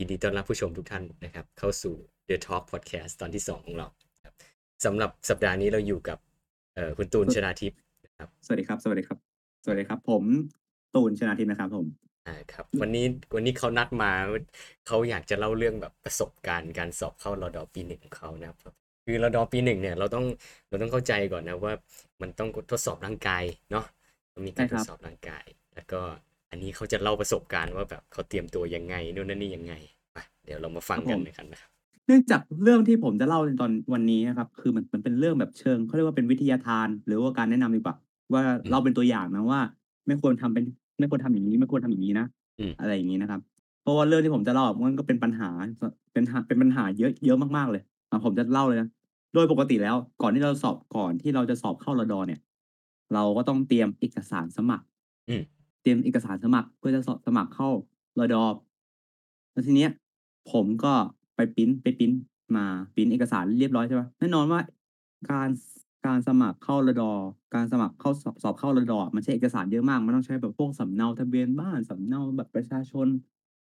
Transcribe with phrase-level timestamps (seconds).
[0.00, 1.94] ยินดีต้อนรับผู้ชมทุกท่านนะครับ เข้าสู่
[2.28, 3.86] The Talk Podcast ตอนที่ 2 ของเรา
[4.24, 4.34] ครับ
[4.84, 6.18] สำหรับสัปดาห์นี้เราอยู่กับ
[6.74, 9.18] เอ่อคุณตูนชนาทิพย์นะครับสวัสดีครับ สวัสดีครับ
[9.64, 10.24] สวัสดีครับ ผม
[10.94, 11.86] ตูนชนาทิพย์นะครับผม
[12.26, 14.12] อ่าครับ วันนี้วันนี้เขานัดมา
[14.86, 20.24] เขาอยากจะเล่าเรื่องแบบประสบการณ์การสอบเข้ารอดอปีหนึ่งของเขานะครับ คือรอดอปีหนึ่งเนี่ยเราต้อง
[20.68, 21.72] เราต้องเข้าใจก่อนนะว่า
[22.20, 23.84] มันต้องทดสอบร่างกายเนาะ
[24.34, 25.44] ต้องมีการใช่ทครัดบสอบร่างกาย
[25.74, 26.00] แล้วก็
[26.50, 29.74] อันนี้เขาจะเล่าประสบการณ์ว่าแบบเขาเตรียมตัวยังไงนู่นนั่นนี่ยังไง
[30.12, 31.70] ไปเดี๋ยวเรามาฟังกันนะครับนะครับ
[32.06, 37.96] เนื่องจากเรื่องที่ผมจะเล่าในตอนวันนี้นะครับคือมันมันเป็นเรื่องแบบเชิงเขาเรียกว่าเป็นวิทยาทาน หรือว่าการแนะนำดีกว่า
[38.32, 39.60] ว่าอืมเราเป็นตัวอย่างนะว่า
[40.06, 40.64] ไม่ควรทำเป็น
[40.98, 42.26] ไม่ควรทำอย่างนี้ ไม่ควรทำอย่างนี้นะ
[42.60, 43.40] อืมอะไรอย่างนี้นะครับ
[43.82, 45.48] เพราะว่าเรื่องที่ผมจะเล่ามันก็เป็นปัญหา
[46.12, 48.88] เป็นหาเป็นปัญหาเยอะเยอะมากๆเลยอะผมจะเล่าเลยนะ
[49.34, 52.40] โดยปกติแล้วก่อนที่เราสอบก่อนที่เราจะสอบเข้ารอดอเนี่ย
[53.14, 54.86] เราก็ต้องเตรียมเอกสารสมัคร
[55.28, 55.57] อืมเต
[55.88, 57.68] รียมเอกสารสมัครเพื่อจะสอบสมัครเข้า
[58.18, 58.44] รอดอ
[59.52, 59.90] แล้วทีเนี้ย
[60.52, 60.92] ผมก็
[61.36, 62.12] ไปปริ้นไปปริ้น
[62.56, 62.64] มา
[62.94, 64.60] ปริ้นเอกสารเรียบร้อยใช่ปะแน่นอนว่า
[65.30, 65.48] การ
[66.06, 67.10] การสมัครเข้ารอดอ
[67.54, 73.08] การสมัครเข้าสอบสอบเข้ารอดอ มันใช้เอกสารเยอะมาก มันต้องใช้แบบพวกสำเนาทะเบียนบ้านสำเนาบัตรประชาชน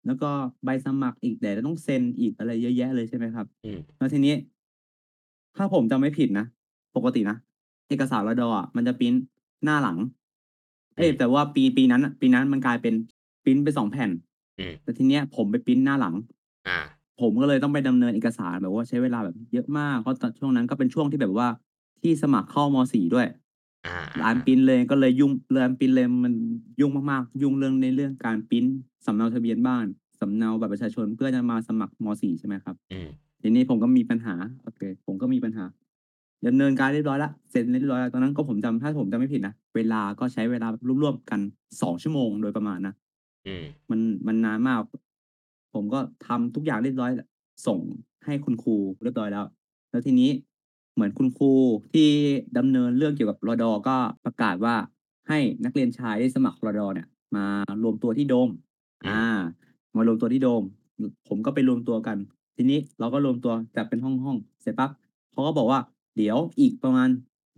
[0.05, 0.29] แล้วก็
[0.65, 4.35] ใบสมัครอีกแต่ต้องเซ็นอีกอะไรเยอะแยะเลยใช่ไหมครับอืมแล้วทีนี้
[5.57, 6.45] ถ้าผมจำไม่ผิดนะ
[6.95, 7.37] ปกตินะ
[7.89, 9.13] เอกสารรดอะมันจะปริ้น
[9.63, 9.97] หน้าหลัง
[10.99, 12.93] เอ้ยแต่ว่าปีปีนั้นอะปีนั้นมันกลายเป็น
[13.43, 14.09] ปริ้นไปสองแผ่น
[14.59, 16.15] อืม แต่ทีเนี้ยผมไปปริ้นหน้าหลัง
[16.67, 16.79] อ่า
[17.21, 21.47] ผมก็เลยต้องไปดำเนินเอกสารแบบว่าใช้เวลาแบบเยอะมากเพราะตอนช่วงนั้นก็เป็นช่วงที่แบบว่า
[22.01, 23.27] ที่สมัครเข้ามสี่ด้วย
[23.87, 26.33] อ่าร้านปริ้นเลยก็เลยยุ่งร้านปริ้นเลยมัน
[26.79, 28.65] ยุ่งมากๆ ยุ่งเรื่องในเรื่องการปริ้น
[29.05, 29.85] สำเนาทะเบียนบ้าน
[30.19, 33.09] สำเนาบัตรประชาชนเพื่อจะมาสมัครมสี่ใช่ไหมครับ อืม
[33.41, 35.65] ทีนี้ผมก็มีปัญหาโอเค ผมก็มีปัญหา
[36.47, 40.67] ดำเนินการเรียบร้อยละเสร็จเรียบร้อยแล้วตอนนั้นก็ผมจำถ้าผมจำไม่ผิดนะเวลาก็ใช้เวลา
[41.03, 41.39] รวมๆกัน
[41.81, 42.93] สองชั่วโมงโดยประมาณนะ
[43.47, 44.79] อืมมันมันนานมาก
[45.73, 47.27] ผมก็ทำทุกอย่างเรียบร้อยแล้ว
[47.67, 47.79] ส่ง
[48.25, 49.45] ให้คุณครูเรียบร้อยแล้ว
[49.91, 50.29] แล้วทีนี้
[50.93, 51.51] เหมือนคุณครู
[51.93, 52.09] ที่
[52.57, 53.95] ดำเนินเรื่องเกี่ยวกับรอดอก็
[54.25, 54.75] ประกาศว่า
[55.29, 57.45] ให้นักเรียนชายที่สมัครรอดอเนี่ย มา
[57.83, 58.49] รวมตัวที่โดม
[59.07, 59.21] อ่า
[59.95, 60.63] มารวมตัวที่โดม
[61.27, 62.17] ผมก็ไปรวมตัวกัน
[62.57, 64.89] ทีนี้เราก็รวมตัวจัดเป็นห้องห้องๆเสร็จปั๊บ
[65.31, 65.79] เขาก็บอกว่า
[66.21, 67.09] เดี๋ยวอีกประมาณ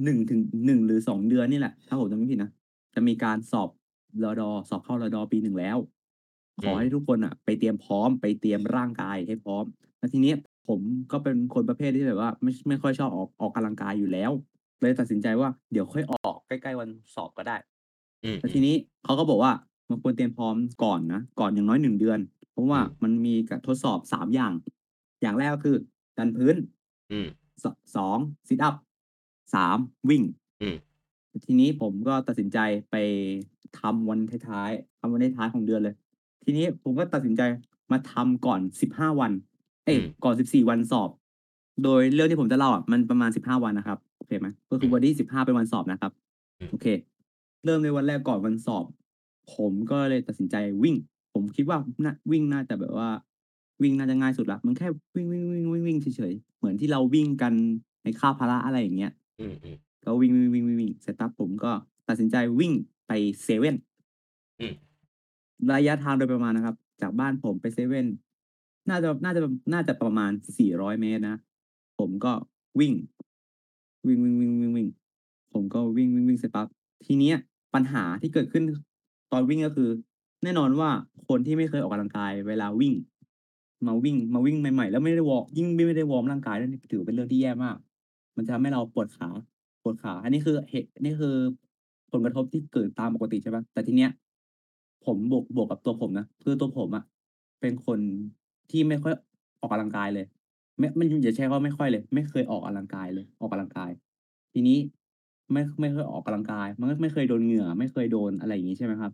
[0.04, 2.52] หนึ่งถึงหนึ่งหรือสองเดือนนี่แหละถ้าผมจำไม่ผิดนะ
[2.94, 3.70] จะมีการสอบ
[4.24, 5.78] รอดอสอบเข้ารอดอปีหนึ่งแล้ว
[6.62, 9.66] ขอให้ทุกคนอะ ไปเตรียมพร้อมไปเตรียมร่างกายให้พร้อม
[9.98, 10.34] แล้วทีนี้
[10.68, 10.80] ผม
[11.12, 14.32] ก็เป็นคนประเภทที่แบบว่า ไม่ไม่ค่อยชอบออกออกกำลังกายอยู่แล้ว
[14.82, 17.58] เลยตัดสินใจว่าเดี๋ยวค่อยออกใกล้ๆวันสอบก็ได้
[18.24, 19.52] อืมแล้วทีนี้เขาก็บอกว่า
[19.90, 22.20] มันควรเตรียมพร้อมก่อนนะก่อนอย่างน้อยหนึ่งเดือน
[22.52, 24.54] เพราะว่าอืมมันมีการทดสอบสามอย่าง
[25.22, 25.76] อย่างแรกก็คือ
[26.18, 26.56] ดันพื้น
[27.12, 27.28] อืม
[27.64, 28.18] สสอง
[28.48, 28.76] ซิทอัพ
[29.56, 29.78] สาม
[30.10, 30.24] วิ่ง
[30.62, 30.76] อืม
[31.46, 32.58] ทีนี้ผมก็ตัดสินใจ
[32.92, 32.96] ไป
[33.80, 35.96] ทำวันท้ายๆทำวันท้ายๆของเดือนเลย
[36.44, 37.42] ทีนี้ผมก็ตัดสินใจ
[37.92, 39.32] มาทำก่อนสิบห้าวัน
[39.86, 41.10] เอ้ยอืมก่อนสิบสี่วันสอบ
[41.84, 46.12] โดยเรื่องที่ผมจะเล่าอะมันประมาณสิบห้าวันนะครับโอเคไหมก็คือวันที่สิบห้าเป็นวันสอบนะครับ
[46.60, 46.88] อืมโอเค
[47.66, 48.86] เริ่มในวันแรกก่อนวันสอบ
[49.56, 50.96] ผมก็เลยตัดสินใจวิ่ง
[51.34, 53.10] ผมคิดว่าน่าวิ่งน่าจะแบบว่า
[53.84, 57.54] วิ่งน่าจะง่ายสุดละมันแค่วิ่งวิ่งวิ่งวิ่งวิ่งเฉยๆเหมือนที่เราวิ่งกัน
[58.04, 61.72] ในค่าบพละอะไรอย่างเงี้ยอืมอืมก็วิ่งวิ่งวิ่งวิ่งวิ่งเสร็จปั๊บผมก็
[62.08, 62.74] ตัดสินใจวิ่ง
[63.08, 63.12] ไป
[63.44, 63.76] เซเว่น
[64.60, 64.74] อืม
[65.74, 68.08] ระยะทางโดยประมาณนะครับ จากบ้านผมไปเซเว่น
[68.90, 69.42] น่าจะน่าจะ
[69.74, 71.38] น่าจะประมาณสี่ร้อยเมตรนะ
[72.00, 72.34] ผมก็
[72.80, 72.94] วิ่ง
[74.08, 74.88] วิ่งวิ่งวิ่งวิ่งวิ่ง
[75.54, 76.68] ผมก็วิ่งวิ่งวิ่งเสร็จปั๊บ
[77.06, 77.38] ทีเนี้ย
[77.74, 78.64] ปัญหาที่เกิดขึ้น
[79.32, 79.90] ตอนวิ่งก็คือ
[80.44, 80.90] แน่นอนว่า
[81.28, 82.94] คนที่ไม่เคยออกกำลังกายเวลาวิ่ง
[83.88, 87.78] มาวิ่งมาวิ่งใหม่ๆ แล้วไม่ได้วอร์มยิ่งไม่ได้วอร์มร่างกายด้วนี่ถือเป็นเรื่องที่แย่มาก
[88.36, 89.30] มันจะทำให้เราปวดขา
[89.84, 91.36] ปวดขา อันนี้คือเหตุนี่คือ
[92.12, 94.12] ผลกระทบที่เกิดตามปกติใช่ปะแต่ทีเนี้ย
[95.06, 97.04] ผมบวกบวกกับตัวผมนะคือตัวผมอะ
[97.62, 98.00] เป็นคน
[98.72, 99.14] ที่ไม่ค่อย
[99.60, 100.26] ออกกำลังกายเลย
[100.80, 103.92] ไม่มันอย่าใช้ว่าไม่ค่อยเลย ไม่เคยออกกำลังกายเลย ออกกำลังกาย
[104.54, 104.78] ทีนี้
[105.52, 109.12] ไม่ไม่เคยออกกำลังกาย มันก็ไม่เคยโดนเหงื่อ ไม่เคยโดนอะไรอย่างนี้ใช่ไหมครับ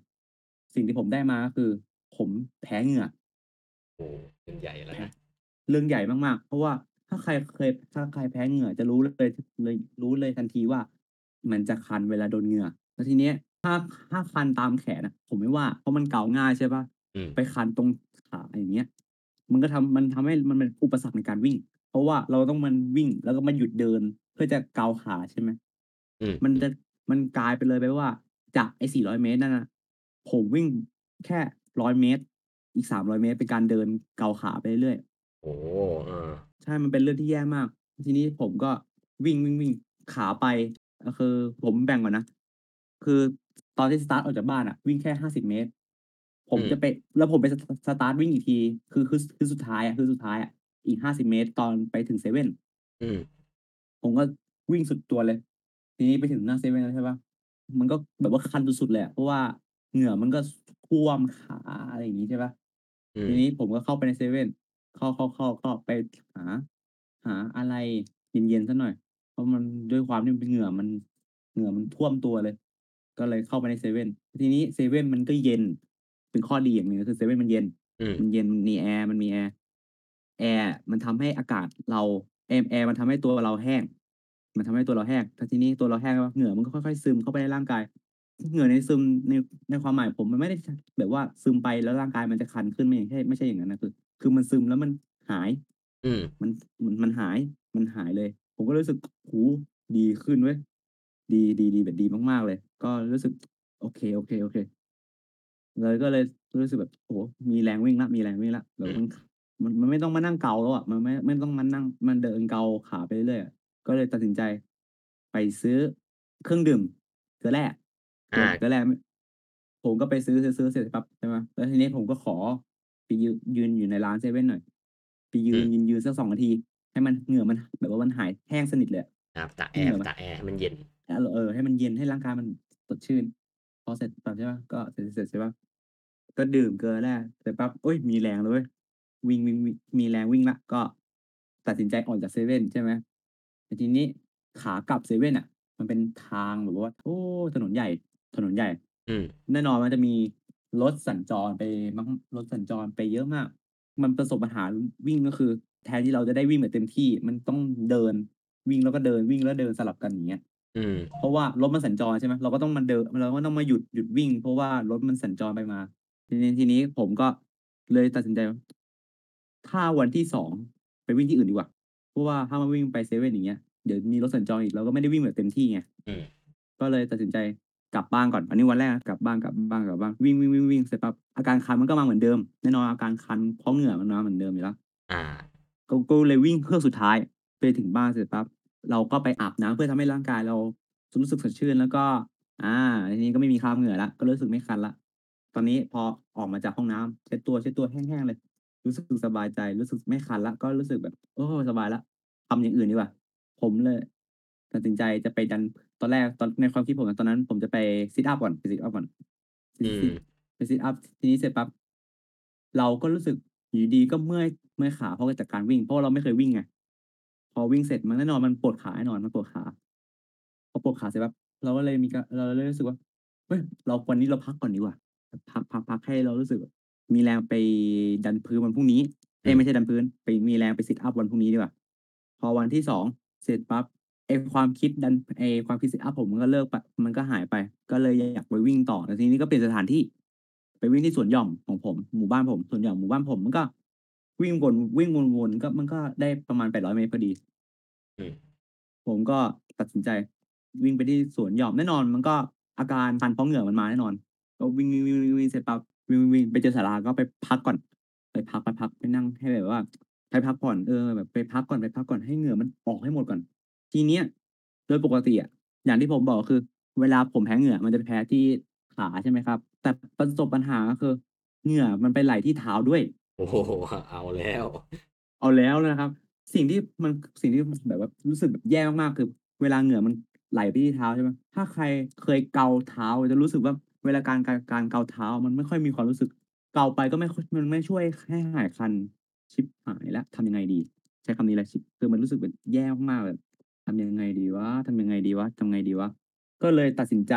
[0.75, 1.69] สิ่งที่ผมได้มาก็คือ
[2.17, 2.29] ผม
[2.61, 3.05] แพ้เหงื่อ
[3.97, 4.07] โอ้
[4.43, 5.11] เป็นใหญ่แล้วนะ
[5.69, 6.71] เรื่องใหญ่มากๆ เพราะว่า
[7.09, 9.29] ถ้าใครเคยถ้าใครแพ้เหงื่อจะรู้เลย
[9.63, 10.79] เลยรู้เลยทันทีว่า
[11.51, 13.33] มันจะคันเวลาโดนเหงื่อแล้วทีเนี้ย
[13.63, 13.73] ถ้า
[14.11, 16.83] ถ้าคันตามแขนอะผมไม่ว่า เพราะมันเกาง่ายใช่ปะ
[17.15, 17.89] อืมไปคันตรง
[18.27, 18.87] ขาอย่างเงี้ย
[19.51, 21.57] มันก็ทำมันทำให้มันเป็นอุปสรรคในการวิ่ง
[21.89, 24.01] เพราะว่าเราต้องมันวิ่งแล้วก็มันหยุดเดิน
[24.33, 25.49] เพื่อจะเกาขาใช่ไหม
[26.21, 26.67] อืมมันจะ
[27.09, 28.09] มันกลายไปเลยไปว่า
[28.57, 29.65] จากไอ้สี่ร้อยเมตรนั่นนะ
[30.29, 30.67] ผมวิ่ง
[31.25, 31.39] แค่
[31.81, 32.23] ร้อยเมตร
[32.77, 33.87] อีกสามร้อยเมตรเป็นการเดิน
[34.17, 34.97] เกาขาไปเรื่อย
[35.43, 35.53] โอ้
[36.05, 36.31] เออ
[36.63, 37.67] ใช่มันเป็นเรื่องที่แย่มาก
[38.05, 38.71] ทีนี้ผมก็
[39.25, 39.73] วิ่งวิ่งวิ่ง
[40.13, 40.45] ขาไป
[41.05, 41.33] ก็คือ
[41.63, 42.25] ผมแบ่งก่อนนะ
[43.05, 43.19] คือ
[43.77, 45.69] ตอนที่สตาร์ทออกจากบ้านอะวิ่งแค่ห้าสิบเมตร
[46.49, 46.85] ผมอืมจะไป
[47.17, 47.55] แล้วผมไปส
[47.87, 48.57] สตาร์ตวิ่งอีกที
[48.93, 50.49] คือคือคือสุดท้ายอะคือสุดท้ายอะ
[50.87, 52.47] อีก50เมตรตอนไปถึงเซเว่น
[53.03, 53.19] อืม
[54.01, 54.23] ผมก็
[54.71, 55.37] วิ่งสุดตัวเลย
[55.97, 57.15] ทีนี้ไปถึงหน้าเซเว่นแล้วใช่เปล่า
[57.79, 59.39] มันก็แบบว่าคันสุดๆเลยอะเพราะว่า
[59.93, 60.51] เหงื่อมันก็ส
[60.85, 61.59] ท่วมขา
[61.91, 62.66] อะไรอย่างงี้ใช่เปล่าอื
[63.25, 64.47] ทีนี้มผมก็เข้าไปในเซเว่น
[64.97, 65.89] เข้าๆๆๆไป
[66.35, 66.43] หา
[67.25, 67.75] หาอะไร
[68.31, 68.93] เย็นๆสักหน่อย
[69.31, 70.87] เพราะมันด้วยความที่มันเป็นเหงื่อมัน
[71.53, 72.55] เหงื่อมันท่วมตัวเลย
[73.19, 74.07] ก็เลยเข้าไปในเซเว่น
[74.41, 75.61] ทีนี้เซเว่นมันก็เย็น
[76.31, 77.65] เป็นข้อดีอย่างหนึ่งก็คือเซเว่นมันเย็น
[78.01, 79.51] อืมมันเย็นมีแอร์มันมีแอร์
[80.39, 82.01] แอร์อะมันทำให้อากาศเรา
[82.47, 83.83] แอร์แอร์มันทำให้ตัวเราแห้ง
[84.57, 87.81] มันทำให้ตัวเราแห้งแล้วทีนี้ตัวเราแห้งใช่เปล่าเหงื่อมันก็ค่อยๆซึมเข้าไปในร่างกาย
[88.49, 89.33] เหงื่อในซึมใน
[89.69, 90.67] ในความหมายผมมันไม่ได้ช
[90.97, 93.91] แบบว่าซึมไปแล้วร่างกายมันจะคันขึ้นไม่ใช่ไม่ใช่อย่างนั้นนะคือ
[94.21, 94.91] คือมันซึมแล้วมัน
[95.31, 95.49] หาย
[96.03, 96.49] อืมมัน
[96.85, 97.37] มันมันหาย
[97.75, 99.35] มันหายเลย ผมก็รู้สึกโอ้โฮ
[99.97, 100.57] ดีขึ้นเว้ย
[101.33, 101.41] ดี
[101.75, 103.33] ดีๆแบบดีมากๆเลย ก็รู้สึก
[103.79, 106.23] โอเคๆๆเลยก็เลย
[106.59, 107.19] รู้สึกแบบโอ้โฮ
[107.51, 109.15] มีแรงวิ่งแล้วมีแรงวิ่งแล้วแบอืมบมันข
[109.63, 113.51] มันมันไม่ต้องมานั่งเกาแล้วอะมันไม่ไม่ต้องมานั่งมาเดินเกาขาไปเรื่อยๆอะ
[113.87, 114.41] ก็เลยตัดสินใจ
[115.31, 115.77] ไปซื้อ
[116.43, 116.81] เครื่องดื่ม
[117.39, 117.65] เกลือแร่
[118.33, 118.91] อเกลือาเกลือแร่ม
[119.83, 122.35] ผมก็ไปซื้อซื้อๆเสร็จปั๊บใช่ไหมแล้วทีนี้ผมก็ขอ
[123.05, 124.61] ไปยืนยืนอยู่ในร้านเซเว่นหน่อย
[125.29, 126.51] ไปยืนอืมยืนๆสัก2นาที
[126.91, 130.73] ให้มันเหงื่อมันแบบว่ามันหายแห้งสนิทเลยอะครับตากใหแอ้เหงร์ือมันตากแอร์ให้มันเย็น
[131.05, 132.47] เออเออให้มันเย็นให้ร่างกายมัน
[132.87, 133.23] สดชื่น
[133.83, 135.51] พอเสร็จปั๊บใช่เปล่าก็เสร็จเสร็จใช่เปล่า
[136.37, 138.65] ก็ดื่มเกลือแร่เสร็จปั๊บอุ๊ยมีแรงแล้วเว้ย
[139.27, 140.81] วิ่งๆๆมีแรงวิ่งแล้วก็
[141.67, 142.89] ตัดสินใจออกจากเซเว่นใช่ไหม
[143.65, 144.05] แต่ทีนี้
[144.61, 145.45] ขากลับเซเว่นอะ
[145.77, 147.17] มันเป็นทางแบบว่า โอ้
[147.53, 147.87] ถนนใหญ่
[148.35, 148.69] ถนนใหญ่
[149.09, 150.13] อืม แน่นอนมันจะมี
[150.81, 151.63] รถสัญจรไป
[151.97, 153.47] มักรถสัญจรไปเยอะมาก
[154.01, 154.63] มันประสบปัญหา
[155.07, 155.51] วิ่งก็คือ
[155.85, 157.59] แทนที่เราจะได้วิ่งแบบเต็มที่ มันต้อง
[157.91, 158.13] เดิน
[158.69, 160.41] วิ่งแล้วก็เดินวิ่งแล้วเดินสลับกันอย่างเงี้ย
[160.77, 165.79] อืม เพราะว่ารถมันสัญจรใช่ไหมเราก็ต้องมาเดินเราก็ต้องมาหยุดหยุดวิ่ง เพราะว่ารถมันสัญจรไปมา
[166.27, 167.27] ทีนี้ทีนี้ผมก็
[167.93, 168.57] เลยตัดสินใจว่า
[169.69, 170.25] ถ้าวันที่
[170.63, 171.67] 2ไปวิ่งที่อื่นดีกว่า
[172.11, 176.21] เพราะว่าถ้ามาวิ่งไปเซเว่นอย่างเงี้ย เดี๋ยวมีรถสัญจรอีกเราก็ไม่ได้วิ่งแบบเต็มที่ไง อืม
[176.79, 177.37] ก็เลยตัดสินใจ
[177.95, 180.33] กลับบ้านก่อนอันนี้วันแรกนะกลับบ้านกลับบ้านกลับบ้านวิ่
[180.79, 184.75] งๆๆๆเสร็จปั๊บอาการคันมันก็มาเหมือนเดิมแน่นอนอาการคันเพราะเหงื่อมันมาเหมือนเดิมอยู่แล้ว
[185.11, 185.21] อา
[185.89, 187.17] ก็ก็เลยวิ่งเฮือกสุดท้าย
[187.59, 188.45] ไปถึงบ้านเสร็จปั๊บ
[188.91, 190.55] เราก็ไปอาบน้ำเพื่อทำให้ร่างกายเรา
[191.21, 192.03] รู้สึกสดชื่นแล้วก็
[192.63, 192.73] อา
[193.11, 194.93] ทีนี้ก็ไม่มีคราบเหงื่อแล้วก็รู้สึกไม่คันแล้ว
[195.55, 196.01] ตอนนี้พอ
[196.37, 198.37] ออกมาจากห้องน้ำเช็ดตัวเช็ดตัวแห้งๆเลย
[198.85, 202.01] รู้สึกสบายใจรู้สึกไม่คันแล้วก็รู้สึกแบบโอ้สบายแล้ว
[202.49, 203.09] ทำอย่างอื่นดีกว่า
[203.61, 203.99] ผมเลย
[204.73, 205.61] ตัดสินใจจะไปดัน
[206.01, 207.77] ตอนแรกตอนในความคิดผมอะตอนนั้น ผมจะไป
[208.15, 209.05] ซิตอัปก่อนไปซิตอัปก่อน
[209.77, 210.13] ซิอืซิม
[210.55, 211.67] ไปซิตอัปทีนี้เสร็จปั๊บ
[212.77, 213.35] เราก็รู้สึก
[213.69, 214.47] อยู่ดีๆก็เมื่อย
[214.77, 216.61] เมื่อยขาเพราะว่าจากการวิ่ง เพราะว่าเราไม่เคยวิ่งไง
[217.53, 219.63] พอวิ่งเสร็จมันแน่นอนมันปวดขาแน่นอนมันปวดขา
[220.71, 221.33] พอปวดขาเสร็จปั๊บ
[221.63, 222.97] เราก็เลยมีการเราเลยรู้สึกว่า
[223.47, 224.95] เฮ้ยเราวันนี้เราพักก่อนดีกว่า
[225.51, 226.71] พักพักๆให้เรารู้สึกแบบ
[227.13, 227.53] มีแรงไป
[228.25, 229.01] ดันพื้นวันพรุ่งนี้
[229.43, 231.71] เอ๊ยอืมไม่ใช่ดันพื้น ไปมีแรงไปซิตอัปวันพรุ่งนี้ดีกว่า
[232.39, 233.83] พอวันที่2เสร็จปั๊บ
[234.27, 237.55] ไอ้ความคิดดันไอ้ความคิดซิตอัปผมมันก็เลิกไปมันก็หายไป
[237.91, 240.01] ก็เลยอยากไปวิ่งต่อแล้วทีนี้ก็เปลี่ยนสถานที่
[240.79, 243.63] ไปวิ่งที่สวนหย่อมของผมหมู่บ้านผมสวนหย่อมหมู่บ้านผมมันก็
[244.41, 247.31] วิ่งวนวิ่งวนๆก็มันก็ได้ประมาณ800เมตรพอดี
[248.17, 248.31] อืม
[249.07, 249.37] ผมก็
[249.79, 250.09] ตัดสินใจ
[250.83, 252.35] วิ่งไปที่สวนหย่อมแน่นอน มันก็
[252.79, 254.13] อาการคันเพราะเหงื่อมันมาแน่นอน
[254.59, 255.79] ก็วิ่งๆๆๆเสร็จปั๊บ
[256.09, 257.77] วิ่งๆๆไปเจอศาลาก็ไปพักก่อน
[258.31, 259.79] ไปพักไปพักไปนั่งให้แบบว่า
[260.29, 263.39] ไปพักผ่อนเออแบบไปพักก่อนไปพักก่อนให้เหงื่อมันออกให้หมดก่อน
[263.91, 264.23] ทีเนี้ย
[264.87, 265.49] โดยปกติอะ
[265.85, 266.59] อย่างที่ผมบอกคือ
[266.99, 268.43] เวลาผมแพ้เหงื่อมันจะไปแพ้ที่
[268.95, 271.13] ขาใช่ไหมครับ แต่ประสบปัญหาก็คือ
[271.65, 273.01] เหงื่อมันไปไหลที่เท้าด้วย
[273.37, 273.53] โอ้โฮ
[274.19, 274.67] เอาแล้ว
[275.39, 276.09] เอาแล้วนะครับ
[276.53, 279.27] สิ่งที่มันสิ่งที่มันแบบว่ารู้สึกแบบแย่มากๆคือ
[279.61, 280.13] เวลาเหงื่อมัน
[280.53, 281.83] ไหลไปที่เท้าใช่ไหมถ้าใคร
[282.23, 283.73] เคยเกาเท้าจะรู้สึกว่า
[284.05, 286.29] เวลาการการการเกาเท้ามันไม่ค่อยมีความรู้สึก
[286.73, 288.91] เกาไปก็ไม่ค่อยมันไม่ช่วยให้หายคัน
[289.53, 290.79] ชิบหายแล้วทำยังไงดี
[291.23, 293.37] ใช้คำนี้เลยชิบคือมันรู้สึกแบบแย่มากๆแบบ
[293.87, 296.09] ทำยังไงดีวะทำยังไงดีวะทำไงดีวะ
[296.63, 297.33] ก็เลยตัดสินใจ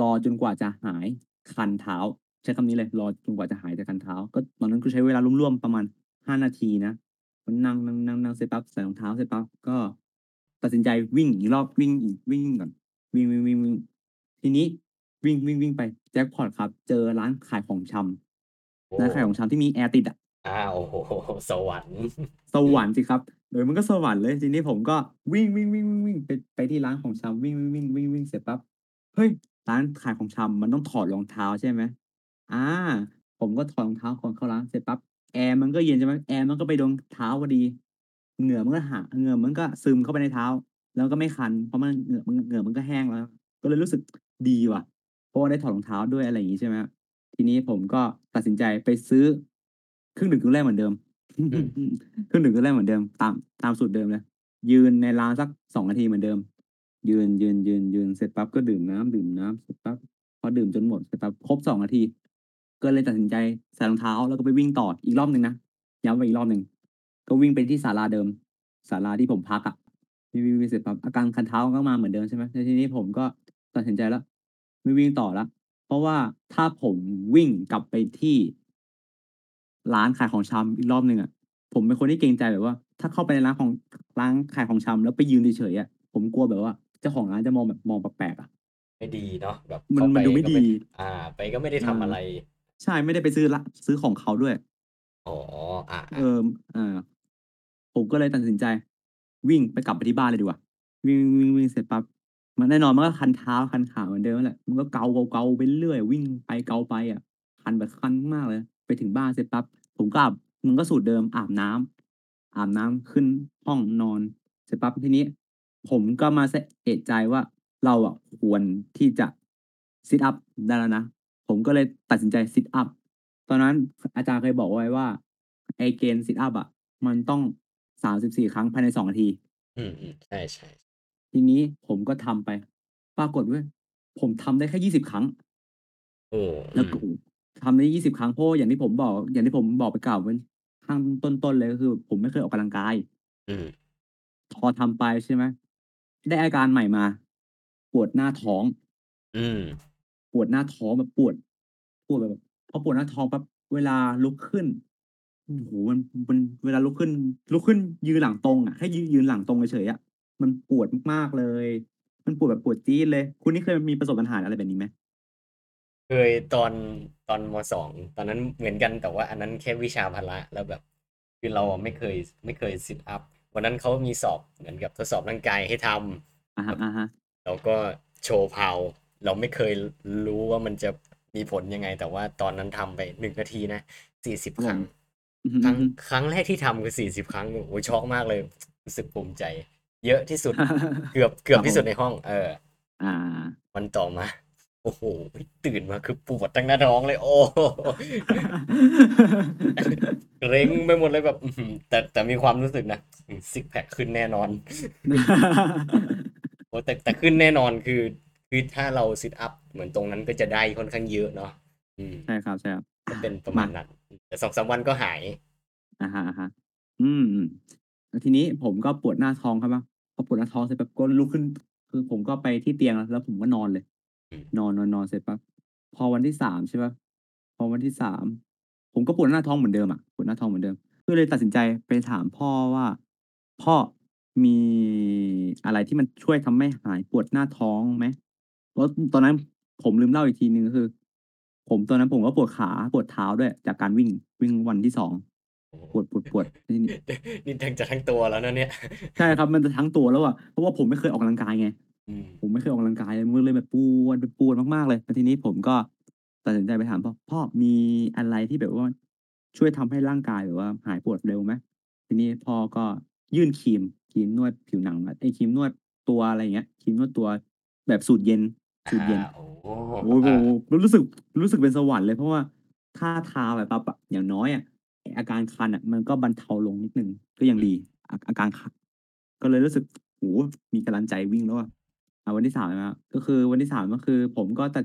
[0.00, 1.06] รอจนกว่าจะหาย
[1.54, 1.96] คันเท้า
[2.42, 6.92] ใช้คำนี้เลยรอจนกว่าจะหายจากคันเท้า ก็ตอนนั้นคือใช้เวลาร่วมๆประมาณ5นาทีนะ
[7.44, 7.74] ก็นั่
[8.30, 9.76] งๆๆๆเสร็จปั๊บใส่รองเท้าเสร็จปั๊บก็
[10.62, 12.70] ตัดสินใจวิ่งอีกรอบวิ่งอีกวิ่งก่อน
[13.14, 13.24] วิ่
[13.56, 14.66] งๆๆๆทีนี้
[15.24, 17.94] วิ่งๆๆไปแจ็กพอตครับ เจอร้านขายของช
[18.86, 21.10] โอ้ำร้านขายของชำที่มีแอร์ติดอะอาโอ้โฮ
[21.50, 21.92] สวรรค์
[22.54, 24.96] สวรรค์สิครับ เออมันก็สวรรค์เลยทีนี้ผมก็
[25.32, 28.58] วิ่งๆๆๆๆไปไปที่ร้านของชำวิ่งๆๆวิ่งๆเสร็จปั๊บ
[29.14, 29.28] เฮ้ย
[29.68, 31.82] ร้านขายของชำมันต้องถอดรองเท้าใช่ไหม
[32.52, 32.56] อ่า
[33.40, 34.98] ผมก็ถอดรองเท้าก่อนเข้าร้านเสร็จปั๊บ
[35.34, 37.62] แอร์มันก็เย็นใช่ไหมแอร์มันก็ไปโดนเท้าพอดี
[38.42, 40.46] เหงื่อมันก็หาเหงื่อมันก็ซึมเข้าไปในเท้า
[40.96, 43.26] แล้วก็ไม่คัน เพราะมันเหงื่อมันเหงื่อมันก็แห้งแล้ว
[43.62, 44.00] ก็เลยรู้สึก
[44.48, 44.82] ดีว่ะ
[45.28, 46.76] เพราะได้ถอดรองเท้าด้วยอะไรอย่างงี้ใช่ไหม
[47.34, 48.00] ทีนี้ผมก็
[48.34, 49.24] ตัดสินใจไปซื้อ
[50.14, 50.92] เครื่องดื่มมื้อแรกเหมือนเดิม
[52.30, 54.22] ครื่องดื่มมื้อแรกเหมือนเดิม ตามตามสูตรเดิมเลย
[54.70, 56.38] ยืนในร้านสัก2นาทีเหมือนเดิม
[57.10, 59.96] ยืนยืนยืนยืนเสร็จปั๊บก็ดื่มน้ำดื่มน้ำเสร็จปั๊บ
[60.40, 62.02] พอดื่มจนหมดเสร็จปั๊บครบ2นาที
[62.82, 63.36] ก็เลยตัดสินใจ
[63.76, 65.54] ใส่รองเท้าแล้วก็ไปวิ่งต่ออีกรอบหนึ่งนะ
[66.04, 66.62] ย้ำไปอีกรอบหนึ่ง
[67.28, 68.26] ก็วิ่งไปที่ศาลาเดิม
[68.90, 69.74] ศาลาที่ผมพักอะ
[70.32, 73.24] วิ่งวิ่งวิ่งเสร็จปั๊บอาการคันเท้าก็มาเหมือนเดิมใช่ไหมแล้วทีนี้ผมก็
[73.76, 74.22] ตัดสินใจแล้ว
[74.82, 75.48] ไม่วิ่งต่อแล้ว
[75.86, 76.16] เพราะว่า
[76.54, 76.96] ถ้าผม
[77.34, 78.36] วิ่งกลับไปที่
[79.94, 81.30] ร้านขายของชำอีกรอบหนึ่งอะ
[81.74, 83.70] ผมเป็นคนที่เกรงใจแบบว่า ถ้าเข้าไปในร้านของ
[84.18, 88.48] ร้านขายของชำแล้วไปยืนเฉยๆอะผมกลัวแบบว่าเจ้าของร้านจะมองแบบมองแปลกๆอะ
[88.98, 90.62] ไม่ดีเนาะแบบมันเข้ามันไปดูไม่ก็ดีไม่
[90.98, 91.04] อ่า
[91.36, 92.16] ไปก็ไม่ได้ทำอาอะไร
[92.82, 94.54] ใช่ไม่ได้ไปซื้อละซื้อของเขาด้วย
[95.26, 95.32] อ๋อ
[95.90, 96.38] อาเอๆอ
[96.74, 96.96] อ่า
[97.94, 98.64] ผมก็เลยตัดสินใจ
[99.48, 100.58] วิ่งไปกลับไปที่บ้านเลยดีกว่า
[101.06, 102.02] วิ่งวิ่งวิ่งเสร็จปั๊บ
[102.58, 107.20] มันแน่นอนมันก็คันเท้าคันขาเหมือนเดิมนั่นแหละมันก็เกาเกาเกาไปเรื่อย วิ่งไปเกาไปอะ
[107.62, 109.64] คันแบบคันมากเลย ไปถึงบ้านเสร็จปั๊บ
[109.96, 110.34] ผมก็อาบ
[110.66, 113.26] มันก็สูตรเดิมอาบน้ำอาบน้ำขึ้น
[113.66, 114.20] ห้องนอน
[114.66, 115.24] เสร็จปั๊บทีนี้
[115.90, 117.40] ผมก็มาสเอะใจว่า
[117.84, 118.62] เราอะควร
[118.98, 119.26] ที่จะ
[120.08, 120.34] sit up
[120.66, 121.04] ได้แล้วนะ
[121.48, 122.88] ผมก็เลยตัดสินใจ sit up
[123.48, 123.74] ตอนนั้น
[124.16, 125.06] อาจารย์เคยบอกไว้ว่า
[125.76, 126.66] ไอ้เกณฑ์ sit up อะ
[127.06, 127.40] มันต้อง
[128.02, 129.28] 34ครั้งภายใน2นาที
[129.78, 132.50] อืมๆใช่ๆทีนี้ผมก็ทำไป
[133.18, 133.60] ปรากฏว่า
[134.20, 135.24] ผมทำได้แค่20ครั้ง
[136.30, 136.42] โอ้
[136.74, 136.96] อืแล้วมก็
[137.64, 140.34] ทำได้20ครั้งเพราะว่าอย่างที่ผมบอก อย่างที่ผมบอกไปกล่าวไว้
[140.86, 142.94] ข้างต้นๆเลยก็คือ ผมไม่เคยออกกำลังกาย
[143.48, 143.66] อืม
[144.54, 145.44] พอทำไปใช่ไหม
[146.28, 147.04] ได้อาการใหม่มา
[147.92, 148.64] ปวดหน้าท้อง
[149.36, 149.60] อืม
[150.32, 151.34] ปวดหน้าท้องแบบปวด
[152.08, 153.42] ปวดแบบพอปวดหน้าท้องปั๊บ
[153.74, 154.66] เวลาลุกขึ้น
[155.46, 155.98] โอ้โฮมัน
[156.28, 157.10] มันเวลาลุกขึ้น
[157.52, 159.98] ลุกขึ้นยืนหลังตรงอะแค่ยืนยืนหลังตรงเฉยๆอะ
[160.42, 161.66] มันปวดมากๆเลย
[162.26, 164.86] มันปวดแบบปวดจี๊ดเลย คุณนี่เคยมีประสบปัญหาอะไรแบบนี้ไหม?
[166.08, 166.72] เคยตอน
[167.28, 170.82] ตอนม.2ตอนนั้นเหมือนกันแต่ว่าอันนั้นแค่วิชาพละแล้วแบบ
[171.40, 173.22] คือเราอะไม่เคยไม่เคย sit up
[173.54, 175.88] วันนั้นเขามีสอบเหมือนกับทดสอบร่างกายให้ท
[176.56, 177.76] อะำฮแบบะๆเราก็
[178.24, 178.78] โชว์ POW
[179.24, 179.72] เราไม่เคย
[180.26, 180.90] รู้ว่ามันจะ
[181.36, 183.80] มีผลยังไง แต่ว่าตอนนั้นทำไป1นาทีนะ
[184.26, 184.80] 40ครับคผรั้มง
[185.44, 188.40] อือฮึครั้งๆครั้งแรกที่ทำคือ40ครั้งโอ้โฮช็อกมากเลย
[188.84, 189.44] รู้สึกภูมิใจ
[190.06, 190.56] เยอะที่สุด
[191.12, 192.48] เกือบเกืคอรับบที่สุดผมในห้อง เออ
[193.00, 193.08] อา
[193.74, 195.04] วันต่อมาโอ้โฮ
[195.66, 197.58] ตื่นมาคือปวดทั้งหน้าท้องเลย โอ้โฮ
[200.40, 204.48] เกร็งไปหมดเลยแบบอื้อฮือแต่แต่มีความรู้สึกนะอืมซิกซ์แพ็กขึ้นแน่นอน
[206.68, 208.02] โอ้แต่แต่ขึ้นแน่นอนคือ
[208.48, 211.50] คือถ้าเรา sit up เหมือนตรงนั้นก็จะได้ค่อนข้างเยอะเนาะ
[211.98, 212.56] อืมใช่ครับ
[213.08, 213.88] ก็ๆเป็นประมมาาณนั้น
[214.28, 215.20] แต่2-3วันก็หาย
[216.02, 219.82] อะฮะๆอืมๆแล้วทีนี้ผมก็ปวดหน้าท้องใช่เปล่า
[220.14, 221.44] พอปวดหน้าท้องเสร็จปั๊บก็ลุกขึ้น
[221.90, 223.84] คือผมก็ไปที่เตียงแล้วผมก็นอนเลย
[224.32, 224.60] อืมน
[224.98, 225.38] อนๆๆเสร็จปั๊บ
[225.96, 226.90] พอวันที่3ใช่เปล่า
[227.56, 228.24] พอวันที่3
[228.94, 232.86] ผมก็ปวดหน้าท้องเหมือนเดิมอะปวดหน้าท้องเหมือนเดิมก็เลยตัดสินใจไปถามพ่อว่า"
[233.62, 233.74] พ่อ
[234.44, 234.58] มี
[235.66, 238.06] อะไรที่มันช่วยทำให้หายปวดหน้าท้องไหม?"
[238.72, 239.34] เพราะตอนนั้น
[239.82, 240.86] ผมลืมเล่าอีกทีหนึ่งก็คือ
[241.70, 244.08] ผมตอนนั้นผมก็ปวดขาปวดเท้าด้วย จากการวิ่ง
[244.42, 245.12] วิ่งวันที่2
[245.70, 245.94] โอ้โฮ
[246.32, 246.92] ปวดๆๆแล้วทีนี้
[247.46, 248.70] นี่ทั้งจะทั้งตัวแล้วนะเนี่ย
[249.16, 251.87] ใช่ครับมันจะทั้งตัวแล้วอะเพราะว่าผมไม่เคยออกกำลังกายไงอืม
[252.40, 255.76] ผมไม่เคยออกกำลังกายเลยมันเลยแบบปวดแบบปวดมาก ๆ เลยแล้วทีนี้ผมก็
[256.44, 257.74] ตัดสินใจไปถามพ่อ"พ่อมี
[258.16, 258.86] อะไรที่แบบว่า
[259.56, 261.52] ช่วยทำให้ร่างกายแบบว่าหายปวดเร็วไหม?"
[262.06, 262.84] ทีนี้พ่อก็
[263.36, 265.70] ยื่นครีม ครีมนวดผิวหนังไอ้ครีมนวด
[266.08, 267.28] ตัว อะไรอย่างเงี้ย ครีมนวดตัว
[267.88, 268.40] แบบสูตรเย็น
[268.86, 269.42] อาสูตรเย็น โอ้
[269.86, 270.38] โฮ โอ้โฮ อา
[270.84, 271.02] รู้สึก
[271.40, 272.40] รู้สึกเป็นสวรรค์เลย เพราะว่า
[272.98, 274.62] ถ้าทาไปปั๊บอะ อย่างน้อยอะ
[275.00, 277.74] ไอ้อาการคันอะมันก็บรรเทาลงนิดหนึ่ง ก็ยังอืมดี
[278.10, 278.72] อา อาการคัน
[279.42, 279.84] ก็เลยรู้สึก
[280.18, 280.38] โอ้โฮ
[280.74, 281.68] มีกำลังใจวิ่งแล้วอะ
[282.28, 284.84] อ่าวันที่3ใช่ไหมครับก็คือวันที่3ก็คือ ผมก็ตัด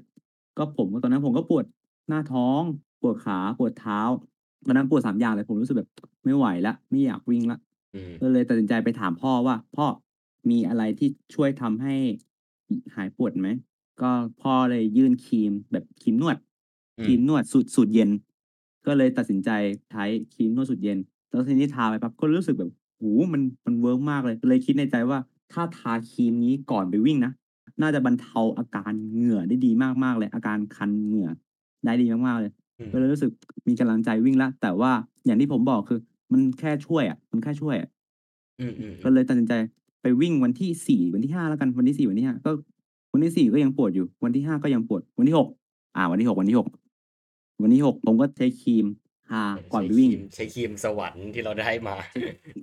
[0.57, 1.65] ก็ผมตอนนั้นผมก็ปวด
[2.09, 2.62] หน้าท้อง
[3.01, 4.00] ปวดขาปวดเท้า
[4.65, 5.89] ตอนนั้นปวด3อย่างเลยผมรู้สึกแบบ
[6.25, 7.59] ไม่ไหวแล้วไม่อยากวิ่งแล้ว
[7.93, 9.85] อืมก็เลยตัดสินใจไปถามพ่อว่า"พ่อ
[10.50, 11.95] มีอะไรที่ช่วยทำให้
[12.69, 13.50] หายปวดไหม?"
[14.01, 16.38] ก็พ่อเลยยื่นครีมแบบครีมนวด
[16.97, 18.09] อือ ครีมนวดสูตรสูตรเย็น
[18.85, 19.50] ก็เลยตัดสินใจ
[19.91, 20.97] ใช้ครีมนวดสูตรเย็น
[21.29, 25.19] แล้วทีนี้ทาไปปั๊บก็รู้สึกแบบโอ้โฮมันมัน work มากเลยเลยคิดในใจว่า
[25.51, 27.31] ถ้าทาครีมนี้ก่อนไปวิ่งนะ
[27.81, 29.71] น่าจะบรรเทาอาการเหงื่อได้ดี
[30.03, 31.29] มากๆเลย อาการคันเหงื่อ
[31.85, 33.31] ได้ดีมากๆเลยอืมก็เลยรู้สึก
[33.67, 34.91] มีกำลังใจวิ่งแล้วแต่ว่า
[35.25, 36.00] อย่างที่ผมบอกคือ
[36.31, 37.89] มันแค่ช่วยอะมันแค่ช่วยอะ
[38.59, 38.71] อืม
[39.03, 39.53] ก็ๆๆเลยตัดสินใจ
[40.01, 42.51] ไปวิ่งวันที่4วันที่5แล้วกันวันที่4วันที่5ก็
[43.13, 45.47] วันที่4ก็ยังปวดอยู่ วันที่5ก็ยังปวด วันที่6
[45.95, 46.67] อ่า วันที่6วันที่6
[47.62, 48.85] วันที่6ผมก็ใช้ครีม
[49.29, 51.95] ทาเออก่อนใช้ไปควิ่รีงมใช้ครีมสวรรค์ที่เราได้มา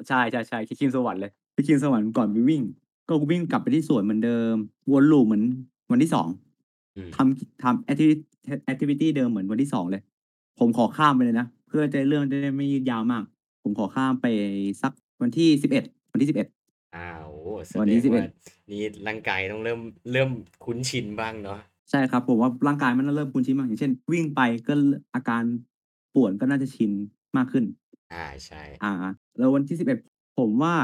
[0.08, 2.62] ใช่ๆๆใช้ครีมสวรรค์เลย ใช้ครีมสวรรค์ก่อนไปวิ่ง
[3.08, 4.54] ก็วิ่งกลับไปที่สวนเหมือนเดิม
[4.92, 5.42] วน loop เหมือน
[5.90, 10.02] วันที่2อืมทำกิทำ activi activity เดิมเหมือนวันที่สองเลย
[10.58, 13.22] ผมขอข้ามไปเลยนะ เพื่อจะเรื่องจะได้ไม่ยืดยาวมาก
[13.62, 14.26] ผมขอข้ามไป
[14.82, 16.48] สักวันที่สิบเอ็ดวันที่สิบเอ็ด
[16.96, 18.26] อ้าวโอ้แสดงว่าวันที่11
[18.70, 19.80] นี่ร่างกายต้องเริ่ม
[20.12, 20.30] เริ่ม
[20.64, 21.58] คุ้นชินบ้างเนาะ
[21.90, 24.72] ใช่ครับผมว่าร่างกายมันเริ่มคุ้นชินมากอย่างเช่น วิ่งไปก็
[25.14, 25.42] อาการ
[26.14, 26.90] ปวดก็น่าจะชิน
[27.36, 27.64] มากขึ้น
[28.12, 28.92] อ่าใช่ อ่า
[29.38, 29.98] แล้ววันที่สิบเอ็ด
[30.38, 30.74] ผมว่า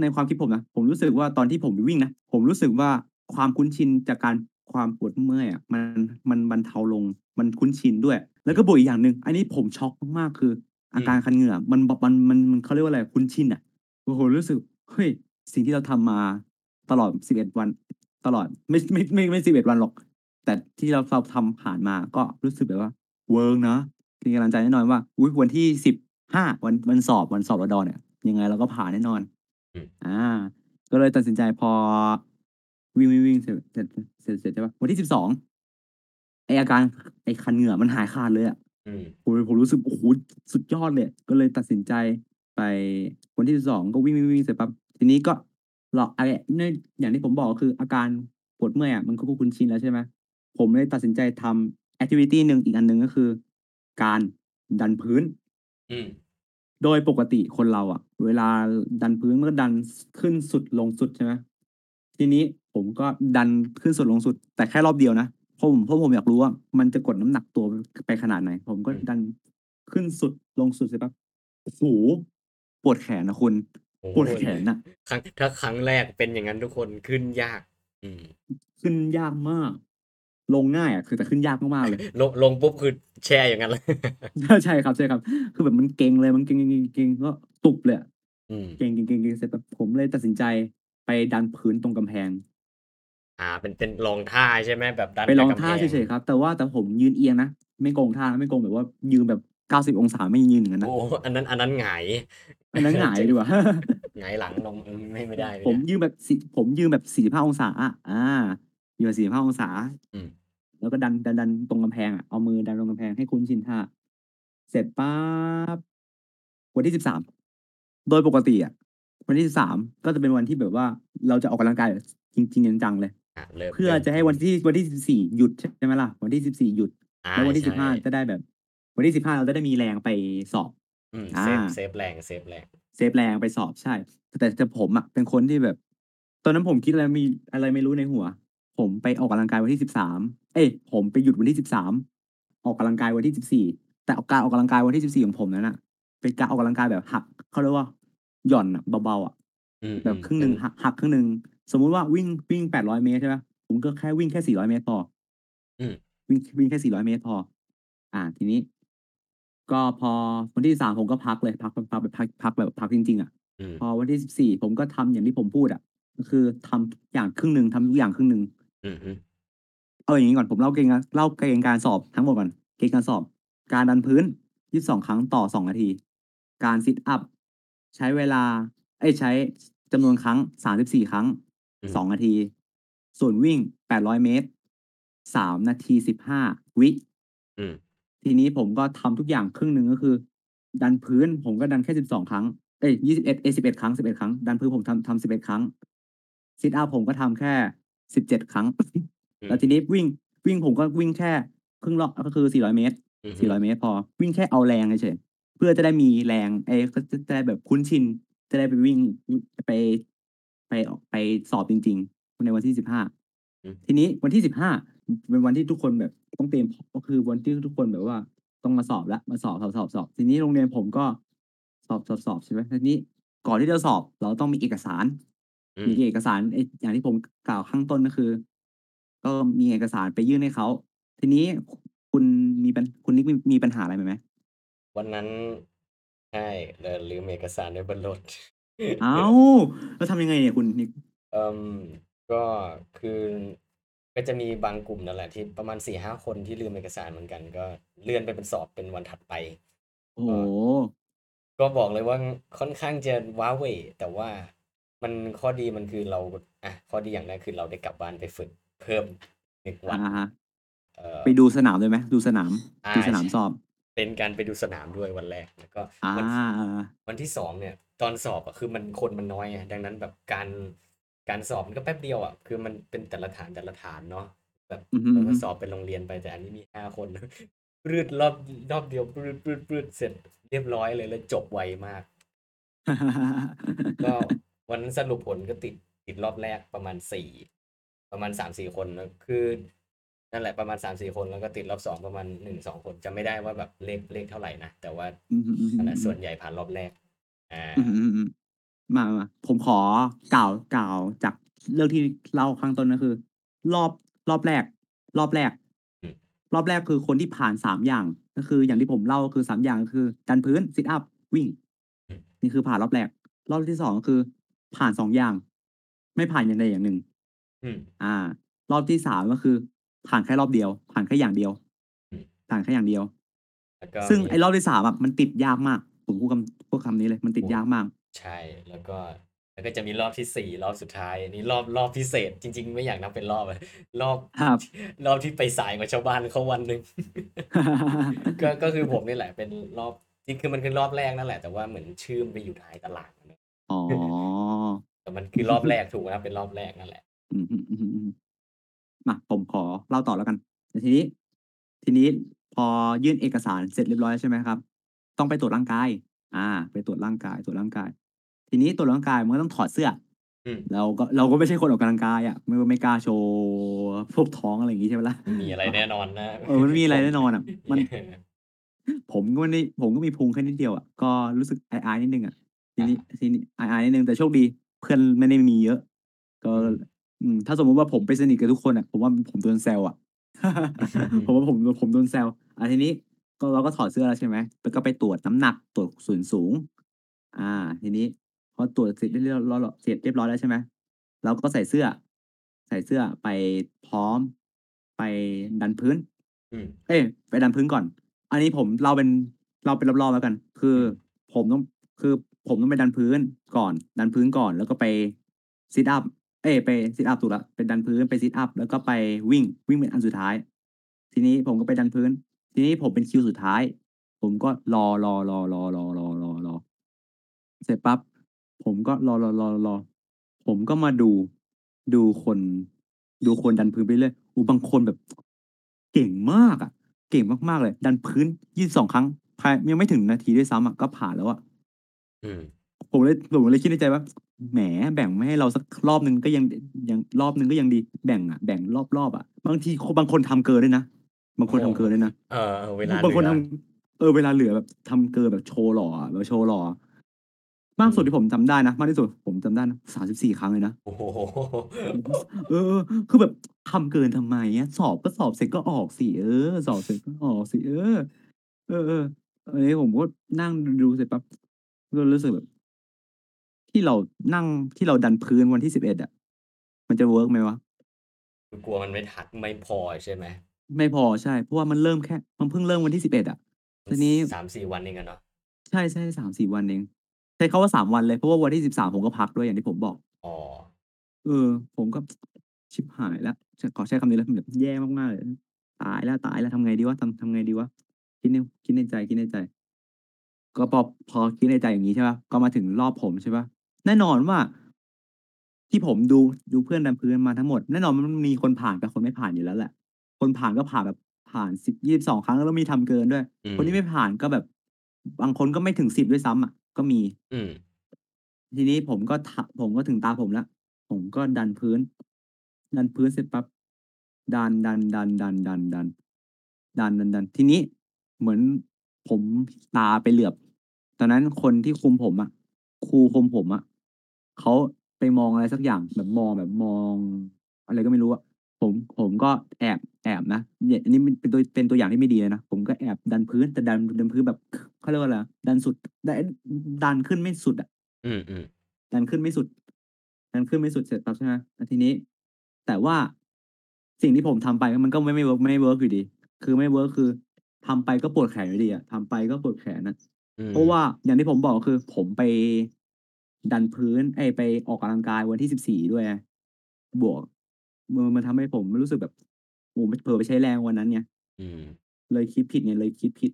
[0.00, 2.90] ในความคิดผมนะผมรู้สึกว่าตอนที่ผมไปวิ่งนะผมรู้สึกว่า
[3.34, 4.34] ความคุ้นชินจากการ
[4.72, 5.82] ความปวดเมื่อยอะมัน
[6.30, 7.04] มันบรรเทาลง
[7.38, 10.52] มันคุ้นชินด้วย แล้วก็บวกอีกอย่างหนึ่งอันนี้ผมช็อกมากๆคือ
[10.94, 13.60] อาการคันเหงื่อมันมันมันมันเขาเรียกว่าอะไรคุ้นชินอะ
[14.04, 14.56] โอ้โหรู้สึก
[14.92, 15.08] เฮ้ย
[15.52, 16.18] สิ่งที่เราทำมา
[16.90, 17.68] ตลอดสิบเอ็ดวัน
[18.26, 19.92] ตลอดไม่ไม่ไม่ไม่สิบเอ็ดวันหรอก
[20.44, 22.90] แต่ที่เราเราทำผ่านมาก็รู้สึกแบบว่า
[23.32, 23.76] เวิร์กนะ
[24.24, 25.94] มีกำลังใจแน่นอนว่าอุ้ยวันที่สิบ
[26.34, 27.98] ห้าวันวันสอบวันสอบระดอเนี่ย
[28.28, 29.20] ยังไงเราก็ผ่านแน่นอน
[29.76, 30.20] อืม อ่า
[30.90, 31.70] ก็เลยตัดสินใจพอ
[32.98, 33.86] วิ่งวิ่งวิ่งเสร็จเสร็จ
[34.22, 35.28] เสร็จเสร็จใช่ปะวันที่สิบสอง
[36.46, 36.82] ไออาการ
[37.24, 38.56] ไอคันเหงื่อมันหายขาดเลยอะ
[38.86, 40.02] อืม ผมผมรู้สึกโอ้โห
[40.52, 41.92] สุดยอดเลย ก็เลยตัดสินใจ
[42.56, 42.60] ไป
[43.36, 45.32] วันที่สิบสองก็วิ่งวิ่งวิ่งเสร็จปั๊บทีนี้ก็
[45.94, 46.20] หลอกไอ
[46.56, 48.08] เนี่ยอย่างที่ผมบอกคืออาการ
[48.58, 49.98] ปวดเมื่อยอะมันก็คุ้นชินแล้วใช่ไหม
[50.58, 53.28] ผมเลยตัดสินใจทำแอคทิวิตี้หนึ่งอีกอันหนึ่งก็คือ
[54.02, 54.20] การ
[54.80, 55.22] ดันพื้น
[55.90, 56.06] อืม
[56.82, 58.48] โดยปกติคนเราอะ เวลา
[59.02, 59.72] ดันพื้นมันก็ดัน
[60.20, 61.32] ขึ้นสุดลงสุดใช่ไหม
[62.16, 62.42] ทีนี้
[62.74, 63.06] ผมก็
[63.36, 63.48] ดัน
[63.82, 67.64] ขึ้นสุดลงสุด แต่แค่รอบเดียวนะเพราะผมเพราะผมอยากรู้ว่า มันจะกดน้ำหนักตัว
[68.06, 69.18] ไปขนาดไหน ผมก็อืมดัน
[69.92, 71.12] ขึ้นสุดลงสุดเสร็จปั๊บ
[71.62, 71.82] โอ้โห
[72.82, 73.54] ปวดแขนนะคุณ
[74.00, 74.76] โอ้โหปวดแขนน่ะ
[75.08, 77.60] ครั้งถ้าครั้งแรกเป็นอย่างนั้นทุกคนขึ้นยาก
[78.04, 78.20] อืม
[78.80, 79.72] ขึ้นยากมาก
[80.54, 82.92] ลงง่ายอะคือแต่ขึ้นยากมากๆเลย ลงลงปุ๊บคือ
[83.24, 83.82] แช่อย่างนั้นเลย
[84.64, 85.20] ใช่ครับใช่ครับ
[85.54, 87.30] คือแบบมันเก่งเลยมันเก่งเก่งเก่งเก่งก็
[87.64, 88.06] ตุบเลยอะ
[88.50, 90.42] อืมเก่งเก่งเก่งเก่งเสร็จปั๊บผมเลยตัดสินใจ
[91.06, 92.30] ไปดันพื้นตรงกำแพง
[93.40, 97.48] อ่า เป็นเป็นลองท่าใช่ไหมแบบดันไปลองกับกำท่าแพงเฉยๆครับ แต่ว่าแต่ผมยืนเอียงนะ
[97.82, 102.04] ไม่โกงท่านะไม่โกงแบบว่ายืนแบบเก้าสิบองศาไม่ยืนอย่างนั้นนะโอ้อันนั้นอันนั้นหงาย
[102.72, 103.48] อันนั้นหงายดีกว่า
[104.18, 108.22] หงายหลังลงเออไม่ไม่ได้ไได้ผมยืนแบบสิผมยืนแบบสี่สิบห้าองศาอะอ่า
[108.98, 109.68] ยืนแบบสี่สิบห้าองศา
[110.14, 110.28] อืม
[110.80, 113.78] แล้วก็ดันดันดันตรงกำแพงอะเอามือดันลงกำแพงให้คุ้นชินท่า
[114.70, 115.78] เสร็จปั๊บ
[116.76, 117.20] วันที่สิบสาม
[118.10, 118.72] โดยปกติอะ
[119.28, 120.86] วันที่สิบสามก็จะเป็นวันที่แบบว่า
[121.28, 121.88] เราจะออกกำลังกาย
[122.34, 126.90] จริงจริงๆจังๆเลยอะเริ่มเพื่อริ่มจะให้วันที่วันที่สิบสี่หยุดใช่ไหมล่ะวันที่สิบสี่หยุด
[127.26, 128.40] อ่าแล้วใช่วันที่สิบห้าจะได้แบบ
[128.96, 130.08] วันที่สิบห้าเราจะได้มีแรงไป
[130.52, 130.70] สอบ
[131.14, 132.64] อืมอ่า save save แรง save แรง
[132.96, 133.94] save แรงไปสอบใช่
[134.38, 135.76] แต่แต่ผมอะเป็นคนที่แบบ
[136.44, 138.24] ตอนนั้นผมคิดอะไรมีอะไรไม่รู้ในหัว
[138.78, 140.18] ผมไปออกกำลังกายวันที่สิบสาม
[140.54, 141.92] เอ้ยผมไปหยุดวันที่สิบสาม
[142.64, 143.64] ออกกำลังกายวันที่สิบสี่
[144.04, 145.76] แต่การออกกำลังกายวันที่สิบสี่ของผมนั้นอะ
[146.20, 147.86] เป็นการออกกำลังกายแบบหักเขาเรียกว่า
[148.48, 149.34] หย่อนอะเบาๆอะ
[149.82, 151.26] อืมแบบอืมครึ่งหนึ่งเป็นหักหักครึ่งหนึ่ง
[151.72, 153.36] สมมุติว่าวิ่งวิ่งแปดร้อยเมตรใช่ไหม
[153.66, 154.96] ผมก็แค่วิ่งแค่สี่ร้อยเมตรพอ
[155.80, 155.94] อม
[156.28, 157.34] วิ่งวิ่งแค่สี่ร้อยเมตรพอ
[158.14, 158.58] อ่า ทีนี้
[159.72, 160.12] ก็พอ
[160.54, 165.80] วันที่สามผมก็พักเลยพักพักแบบพักพักแบบพักจริงๆอะอืมพอวันที่สิบสี่ผมก็ทำอย่างที่ผมพูดอะ
[166.18, 168.55] ก็คือทำทุกอย่างครึ่งหนึ่งทำทุกอย่างครึ่งหนึ่งอืมอืม
[170.04, 173.22] เอาอย่างนี้ก่อนผมเล่าเกณฑ์การเล่าเกณฑ์การสอบทั้งหมดก่อนเกณฑ์การสอบ
[173.72, 174.24] การดันพื้น
[174.72, 175.88] ยี่สองครั้งต่อสองนาที
[176.64, 177.20] การซิทอัพ
[177.96, 178.42] ใช้เวลา
[179.00, 179.30] เอ้ยใช้
[179.92, 181.26] จำนวนครั้งสามสิบสี่ครั้ง
[181.82, 182.34] อืมสองนาที
[183.20, 184.46] ส่วนวิ่งแปดร้อยเมตร
[185.36, 186.40] สามนาทีสิบห้า
[186.80, 186.90] วิ
[187.58, 187.74] อืม
[188.22, 190.14] ทีนี้ผมก็ทำทุกอย่างครึ่งหนึ่งก็คือ
[190.82, 192.44] ดันพื้นผมก็ดันแค่สิบสองครั้ง
[192.80, 195.62] เอ้ยยี่สิบเอ็ดเอ้สิบเอ็ดครั้งสิบเอ็ดครั้ง ดันพื้นผมทำทำสิบเอ็ดครั้ง
[196.60, 197.54] ซิทอัพผมก็ทำแค่
[198.14, 198.66] สิบเจ็ดครั้ง
[199.48, 200.06] แล้วทีนี้วิ่ง
[200.46, 201.32] วิ่งผมก็วิ่งแค่
[201.82, 208.04] ครึ่งรอบก็คือสี่ร้อยเมตรอืมสี่ร้อยเมตรพอ วิ่งแค่เอาแรงเฉยๆเพื่อจะได้มีแรงไอ้ก็จะได้แบบคุ้นชิน
[208.50, 208.98] จะได้ไปวิ่ง
[209.66, 209.70] ไป
[210.68, 210.72] ไป
[211.10, 211.14] ไป
[211.50, 213.00] สอบจริง ๆ ในวันที่สิบห้า
[213.64, 214.70] อืมทีนี้วันที่สิบห้า
[215.30, 218.18] เป็นวันที่ทุกคนแบบต้องเตรียมก็คือวันที่ทุกคนแบบว่า
[218.64, 221.04] ต้องมาสอบแล้วมาสอบสอบสอบสอบ ทีนี้โรงเรียนผมก็
[221.88, 222.98] สอบสอบสอบใช่ไหมทีนี้
[223.46, 225.04] ก่อนที่จะสอบเราต้องมีเอกสาร
[225.35, 225.35] อื
[225.84, 227.14] มมีเอกสารไอ้อย่างที่ผม
[227.48, 228.30] กล่าวข้างต้นก็คือ
[229.24, 230.66] ก็มีเอกสารไปยื่นให้เขา
[231.20, 231.44] ทีนี้
[232.12, 232.24] คุณ
[232.64, 234.14] มีปัญคุณนิกมีมีปัญหาอะไรไหม
[234.96, 235.26] วันนั้น
[236.32, 236.48] ใช่
[236.80, 238.18] เราลืมเอกสารไว้บนรถ
[239.02, 239.18] เอ้า
[239.96, 240.90] แล้วทำยังไงเนี่ยคุณนิก
[241.32, 241.58] เอ่ม
[242.32, 242.42] ก็
[242.98, 243.20] คือ
[244.14, 247.64] ก็จะมีบางกลุ่มนั่นแหละที่ประมาณสี่ห้าคนที่ลืมเอกสารเหมือนกัน ก็
[248.04, 249.34] เลื่อนไปเป็นสอบเป็นวันถัดไป
[250.14, 250.32] โอ้โห
[251.60, 252.16] ก็บอกเลยว่า
[252.58, 253.64] ค่อนข้างจะว้าเหว
[253.98, 254.28] แต่ว่า
[255.02, 256.20] มันข้อดีมันคือเรา
[256.64, 258.50] อะ ข้อดีอย่างแรกคือเราได้กลับบ้านไปฝึก
[258.82, 259.04] เพิ่ม
[259.62, 260.24] หนึ่งวันอ่าฮะ
[260.96, 262.52] เอ่อ ไปดูสนามเลยไหมดูสนาม
[262.86, 263.50] อ่าดูสนามใช่สอบ
[263.94, 266.44] เป็นการไปดูสนามด้วยวันแรก แล้วก็อ่าวันที่
[267.08, 270.48] วันที่สองเนี่ย ตอนสอบอะคือมันคนมันน้อยไงดังนั้นแบบการ
[271.28, 274.26] การสอบมันก็แป๊บเดียวอะคือมันเป็นแต่ละฐานแต่ละฐานเนาะ
[274.68, 277.24] แบบอือฮึเราอือก็ฮึสอบเป็นโรงเรียนไปแต่อันนี้มี5คนนะ
[277.84, 278.34] ปรืดรอบ
[278.70, 279.16] รอบเดียวป
[279.70, 280.12] รืดๆๆเสร็จ
[280.50, 282.02] เรียบร้อยเลยแล้วจบไวมาก
[284.02, 284.14] ก็
[284.70, 285.74] วันนั้นสรุปผลก็ติด
[286.06, 286.96] ติดรอบแรกประมาณ
[287.52, 289.44] 4ประมาณ3-4คนนะคือ
[290.32, 292.26] นั่นแหละประมาณ3-4คนแล้วก็ติดรอบ2ประมาณ
[292.56, 296.90] 1-2คนจำไม่ได้ว่าแบบเลขเลขเท่าไหร่นะแต่ว่าอือฮึนั่นแหละส่วนใหญ่ผ่านรอบแรก
[297.52, 299.04] อ่าๆอือๆๆมา
[299.46, 299.78] ผมขอ
[300.34, 301.34] กล่าวกล่าวจาก
[301.74, 302.02] เรื่องที่
[302.34, 303.14] เล่าข้างต้นก็คือ
[303.74, 303.90] รอบ
[304.30, 304.64] รอบแรก
[305.18, 305.50] รอบแรก
[306.54, 308.04] รอบแรกคือคนที่ผ่าน3อย่าง
[308.36, 311.02] ก็คืออย่างที่ผมเล่าคือ3อย่างคือดันพื้น Sit up
[311.34, 311.46] วิ่ง
[312.42, 313.08] นี่คือผ่านรอบแรก
[313.50, 314.20] รอบที่2ก็คือ
[314.76, 315.34] ผ่าน2อย่าง
[316.16, 316.96] ไม่ผ่านอย่างใดอย่างหนึ่ง
[317.64, 318.14] อืมอา
[318.72, 319.56] รอบที่3ก็คือ
[320.08, 321.50] ผ่านแค่รอบเดียว ผ่านแค่อย่างเดียว
[322.10, 323.02] อืมผ่านแค่อย่างเดียว
[323.80, 327.86] แล้วก็ซึ่งมีไอ้รอบที่3อะมันติดยากมาก ผมพูดคำพูดคำนี้เลยมันติดโอ้ยากมาก
[328.18, 328.98] ใช่แล้วก็
[329.54, 333.58] แล้วก็จะมีรอบที่4รอบสุดท้ายอันนี้รอบรอบพิเศษ จริง ๆ ไม่อยากนับเป็นรอบอะ
[334.00, 334.58] รอบครับ
[335.06, 336.80] รอบที่ไปสายกว่าชาวบ้านเขาวันหนึ่ง
[338.42, 339.92] ก็ก็คือผมนี่แหละเป็นรอบ
[340.26, 343.80] จริงคือมันคือรอบแรกนั่นแหละแต่ว่าเหมือนชื่อมันไปอยู่ท้ายตารางอะเนาะอ๋อ
[345.06, 350.36] แต่มันคือรอบแรกถูกไหมครับเป็นรอบแรกนั่นแหละอือฮึๆๆมาผมขอเล่าต่อแล้วกัน
[350.70, 351.04] แต่ทีนี้
[351.84, 352.08] ทีนี้
[352.54, 352.66] พอ
[353.04, 354.58] ยื่นเอกสารเสร็จเรียบร้อยแล้วใช่ไหมครับ
[355.18, 355.88] ต้องไปตรวจร่างกาย
[356.36, 357.88] อาไปตรวจร่างกายตรวจร่างกาย
[358.50, 359.88] ทีนี้ตรวจร่างกายมันก็ต้องถอดเสื้อ
[360.46, 363.30] อืม เราก็เราก็ไม่ใช่คนออกกำลังกายอะไม่ไม่กล้าโชว์
[364.14, 367.78] พวกท้องอะไรอย่างงี้ใช่ไหมล่ะไม่มีอะไรแน่นอนนะเออมันไม่มีอะไรผมแน่นอนอะมัน
[369.12, 372.34] ผมก็ไม่ได้ผมก็มีพุงแค่นิดเดียวอะก็รู้สึกอายๆนิดหนึ่งอะ
[372.74, 374.44] ทีอานี้ทีนี้อายๆนิดหนึ่งแต่โชคดี
[374.80, 375.78] เพื่อนไม่ได้มีเยอะ
[376.44, 376.76] ก็ อืม
[377.22, 379.94] อืมถ้าสมมุติว่าผมไปสนิทกับทุกคนอะผมว่าผมโดนแซวอะ
[381.26, 382.26] ผมว่าผมผมโดนแซว
[382.58, 382.92] อาทีนี้
[383.40, 386.52] ก็เราก็ถอดเสื้อแล้วใช่ไหมแล้วก็ไปตรวจน้ำหนักตรวจส่วนสูง
[387.38, 387.50] อา
[387.82, 388.06] ทีนี้
[388.56, 390.56] พอตรวจเสร็จเรียบเรียบร้อยเสร็จเรียบร้อยแล้วใช่ไหม
[391.24, 391.84] เราก็ใส่เสื้อ
[392.68, 393.28] ใส่เสื้อไป
[393.86, 394.18] พร้อม
[394.98, 395.02] ไป
[395.60, 395.96] ดันพื้น
[396.52, 397.84] อืม เอ๊ยไปดันพื้นก่อน
[398.30, 399.08] อันนี้ผมเล่าเป็น
[399.64, 400.90] เล่าเป็นรอบๆแล้วกัน คืออืม
[401.34, 401.62] ผมต้อง
[402.00, 402.12] คือ
[402.48, 403.18] ผมต้องไปดันพื้น
[403.56, 404.84] ก่อน ดันพื้นก่อน แล้วก็ไป
[405.74, 406.02] Sit up
[406.42, 408.90] เอ๊ไป Sit up ถูกแล้วไปดันพื้นไป Sit up แล้วก็ไป
[409.30, 410.34] วิ่งวิ่งเป็นอันสุดท้าย
[411.12, 412.10] ทีนี้ผมก็ไปดันพื้น
[412.54, 413.62] ทีนี้ผมเป็นคิวสุดท้าย
[414.22, 416.54] ผมก็รอรอรอรอรอรอรอรอ
[417.64, 417.98] เสร็จปั๊บ
[418.64, 421.10] ผมก็รอๆๆๆผมก็มาดู
[421.94, 422.38] ดูคน
[423.26, 424.98] ดูคนดันพื้นไปเรื่อยโอ้บางคนแบบ
[425.92, 426.70] เก่งมากอะ
[427.10, 428.26] เก่งมากๆเลย ดันพื้น
[428.58, 429.06] 22ครั้ง
[429.40, 431.38] ภายยังไม่ถึงนาทีด้วยซ้ำอะก็ผ่านแล้วอะ
[432.90, 434.02] ผมเลยผมเลยคิดในใจว่า
[434.52, 434.60] แหม
[434.94, 436.44] แบ่งมาให้เราสักรอบหนึ่งก็ยัง
[436.90, 438.60] ยังรอบหนึ่งก็ยังดีแบ่งอะแบ่ง
[438.96, 440.84] รอบๆอะบางทีคบางคนทำเกินด้วยนะ
[441.38, 446.76] บางคนโอ้ทำเกินด้วยนะเออๆเวลาบางเหคนลือทำเออเวลาเหลือแบบทำเกินแบบโชว์หล่ออะแบบโชว์หล่ออะ
[447.80, 451.02] มากสุดอืมที่ผมจำได้นะมากที่สุดผมจำได้นะ34ครั้งเลยนะโอ้โฮ
[452.50, 453.32] เออๆคือแบบ
[453.70, 457.96] ทำเกินทำไมอะสอบก็สอบเสร็จก็ออกสิเออ สอบเสร็จก็ออกสิเออ
[458.68, 460.04] เออๆอันนี้ผมก็
[460.40, 461.22] นั่งดูเสร็จปั๊บ
[461.96, 462.46] ก็รู้สึกแบบ
[463.70, 463.94] ที่เรา
[464.34, 466.10] นั่งที่เราดันพื้นวันที่11อะ
[466.88, 467.56] มันจะเวิร์กไหมวะ?
[468.48, 470.24] คือกลัวมันไม่ทันไม่พอใช่ไหม?
[470.78, 473.38] ไม่พอใช่ เพราะว่ามันเริ่มแค่ มันเพิ่งเริ่มวันที่11อะ
[473.86, 475.18] มัทีนนี้3-4วันเองอะเนาะ
[475.70, 476.82] ใช่ๆ3-4วันเอง
[477.36, 480.32] ใช้คำว่า3วันเลยเพราะว่าวันที่13ผมก็พักด้วยอย่างที่ผมบอก อ๋อ
[481.24, 481.98] เออ ผมก็
[482.74, 485.20] ชิบหายแล้วชขอใช้คำนี้แล้วแบบแย่มากๆเลย
[485.78, 487.68] ตายแล้วตายแล้วทำไงดีวะทำทำไงดีวะ
[488.20, 489.36] คิดในคิดในใจคิดในใจ
[490.56, 493.44] ก็พอพอคิดในใจอย่างงี้ใช่เปล่าก็มาถึงรอบผมใช่เปล่า
[493.86, 494.38] แน่นอนว่า
[495.70, 496.20] ที่ผมดู
[496.52, 499.70] ดูเพื่อนดันพื้นมาทั้งหมด แน่นอนมันมีคนผ่านกับคนไม่ผ่านอยู่แล้วแหละ
[500.20, 500.98] คนผ่านก็ผ่านแบบ
[501.30, 504.44] ผ่าน10 22ครั้งแล้วมีทำเกินด้วย อืคนที่มไม่ผ่านก็แบบ
[505.22, 507.00] บางคนก็ไม่ถึง10ด้วยซ้ำอะก็มี
[507.32, 507.50] อืม
[508.56, 510.46] ทีนี้ผมก็ทผมก็ถึงตาผมแล้ว
[510.90, 511.78] ผมก็ดันพื้น
[512.76, 513.44] ดันพื้นเสร็จปั๊บ
[514.34, 517.60] ดันๆๆๆๆดันๆๆทีนี้
[518.20, 518.40] เหมือน
[519.08, 519.20] ผม
[519.76, 520.34] ตาไปเหลือบ
[520.98, 522.30] ตอนนั้นคนที่คุมผมอะ
[522.86, 523.62] ครูคุมผมอะ
[524.40, 524.52] เขา
[524.98, 526.94] ไปมองอะไรสักอย่างแบบมองแบบมอง
[527.68, 528.22] อะไรก็ไม่รู้อะ
[528.60, 529.30] ผมผมก็
[529.60, 535.74] แอบแอบนะเนี่ยอันนี้มันเป็นตัวเป็นตัวอย่างที่ไม่ดีเลยนะผมก็แอบดันพื้นแต่ดันดันพื้นแบบขเขาเรียกว่าอะไรอะดันสุด
[536.06, 536.20] ดอ
[536.84, 537.68] ดันขึ้นไม่สุดอะ
[538.06, 539.46] อืมๆดันขึ้นไม่สุด
[540.32, 541.92] ดันขึ้นไม่สุดเสร็จปั๊บใช่ไหมแล้วทีนี้
[542.66, 542.96] แต่ว่า
[544.02, 546.02] สิ่งที่ผมทำไปมันก็ไม่ไม่ work ไม่ work อยู่ดี
[546.44, 547.08] คือไม่ work คือ
[547.66, 550.15] ทำไปก็ปวดแขนอยู่ดีอะทำไปก็ปวดแขนอะอือ
[550.50, 552.22] เพราะว่มาอย่างที่ผมบอกคือ ผมไป
[553.52, 556.14] ดันพื้นเอ๊ยไปออกกำลังกายวันที่14ด้วยไง
[557.02, 557.22] บวก
[557.92, 559.12] เออมันทำให้ผมรู้สึกแบบ
[559.72, 560.98] โอ้โฮเผลอไปใช้แรงวันนั้นไง
[561.40, 561.62] อืม
[562.12, 563.32] เลยคิดผิดไงเลยคิดผิด